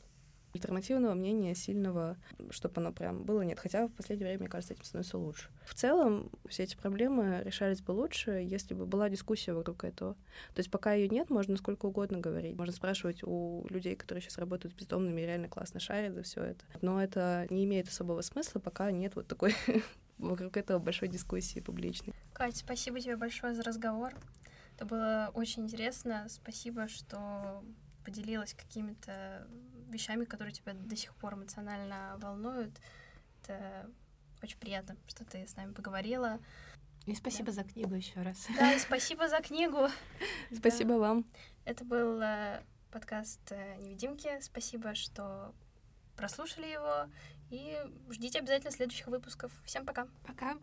альтернативного 0.55 1.15
мнения 1.15 1.55
сильного, 1.55 2.17
чтобы 2.51 2.81
оно 2.81 2.93
прям 2.93 3.25
было, 3.25 3.43
нет. 3.43 3.59
Хотя 3.59 3.87
в 3.87 3.93
последнее 3.93 4.29
время, 4.29 4.41
мне 4.41 4.49
кажется, 4.49 4.75
этим 4.75 4.85
становится 4.85 5.19
лучше. 5.19 5.49
В 5.65 5.75
целом, 5.75 6.31
все 6.49 6.65
эти 6.65 6.77
проблемы 6.77 7.43
решались 7.45 7.81
бы 7.81 7.93
лучше, 7.93 8.31
если 8.47 8.75
бы 8.75 8.87
была 8.87 9.09
дискуссия 9.09 9.53
вокруг 9.53 9.85
этого. 9.85 10.15
То 10.55 10.59
есть 10.59 10.71
пока 10.71 10.93
ее 10.93 11.09
нет, 11.09 11.31
можно 11.31 11.57
сколько 11.57 11.87
угодно 11.87 12.19
говорить. 12.19 12.57
Можно 12.57 12.75
спрашивать 12.75 13.23
у 13.23 13.67
людей, 13.69 13.97
которые 13.97 14.23
сейчас 14.23 14.39
работают 14.39 14.75
с 14.75 14.77
бездомными 14.77 15.21
реально 15.21 15.49
классно 15.49 15.81
шарят 15.81 16.15
за 16.15 16.23
все 16.23 16.43
это. 16.43 16.65
Но 16.81 17.03
это 17.03 17.47
не 17.51 17.65
имеет 17.65 17.89
особого 17.89 18.21
смысла, 18.23 18.61
пока 18.61 18.91
нет 18.91 19.17
вот 19.17 19.27
такой 19.27 19.55
вокруг 20.19 20.57
этого 20.57 20.79
большой 20.79 21.09
дискуссии 21.09 21.61
публичной. 21.61 22.15
Катя, 22.33 22.59
спасибо 22.59 23.01
тебе 23.01 23.17
большое 23.17 23.55
за 23.55 23.63
разговор. 23.63 24.15
Это 24.77 24.87
было 24.87 25.31
очень 25.35 25.65
интересно. 25.65 26.27
Спасибо, 26.29 26.89
что 26.89 27.63
поделилась 28.05 28.55
какими-то 28.55 29.47
вещами, 29.93 30.25
которые 30.25 30.53
тебя 30.53 30.75
до 30.75 30.97
сих 30.97 31.15
пор 31.15 31.35
эмоционально 31.35 32.17
волнуют. 32.19 32.81
Это 33.43 33.91
очень 34.43 34.59
приятно, 34.59 34.97
что 35.07 35.25
ты 35.25 35.47
с 35.47 35.57
нами 35.57 35.73
поговорила. 35.73 36.41
И 37.07 37.15
спасибо 37.15 37.47
да. 37.47 37.53
за 37.53 37.65
книгу 37.65 37.95
еще 37.95 38.23
раз. 38.23 38.47
Да, 38.57 38.73
и 38.75 38.79
спасибо 38.79 39.29
за 39.29 39.41
книгу. 39.41 39.89
Спасибо 40.57 40.95
вам. 40.95 41.25
Это 41.65 41.85
был 41.85 42.21
э, 42.21 42.63
подкаст 42.93 43.41
э, 43.51 43.77
«Невидимки». 43.81 44.41
Спасибо, 44.41 44.95
что 44.95 45.53
прослушали 46.17 46.67
его. 46.67 47.09
И 47.51 47.77
ждите 48.11 48.39
обязательно 48.39 48.71
следующих 48.71 49.09
выпусков. 49.09 49.53
Всем 49.65 49.85
пока. 49.85 50.07
Пока. 50.25 50.57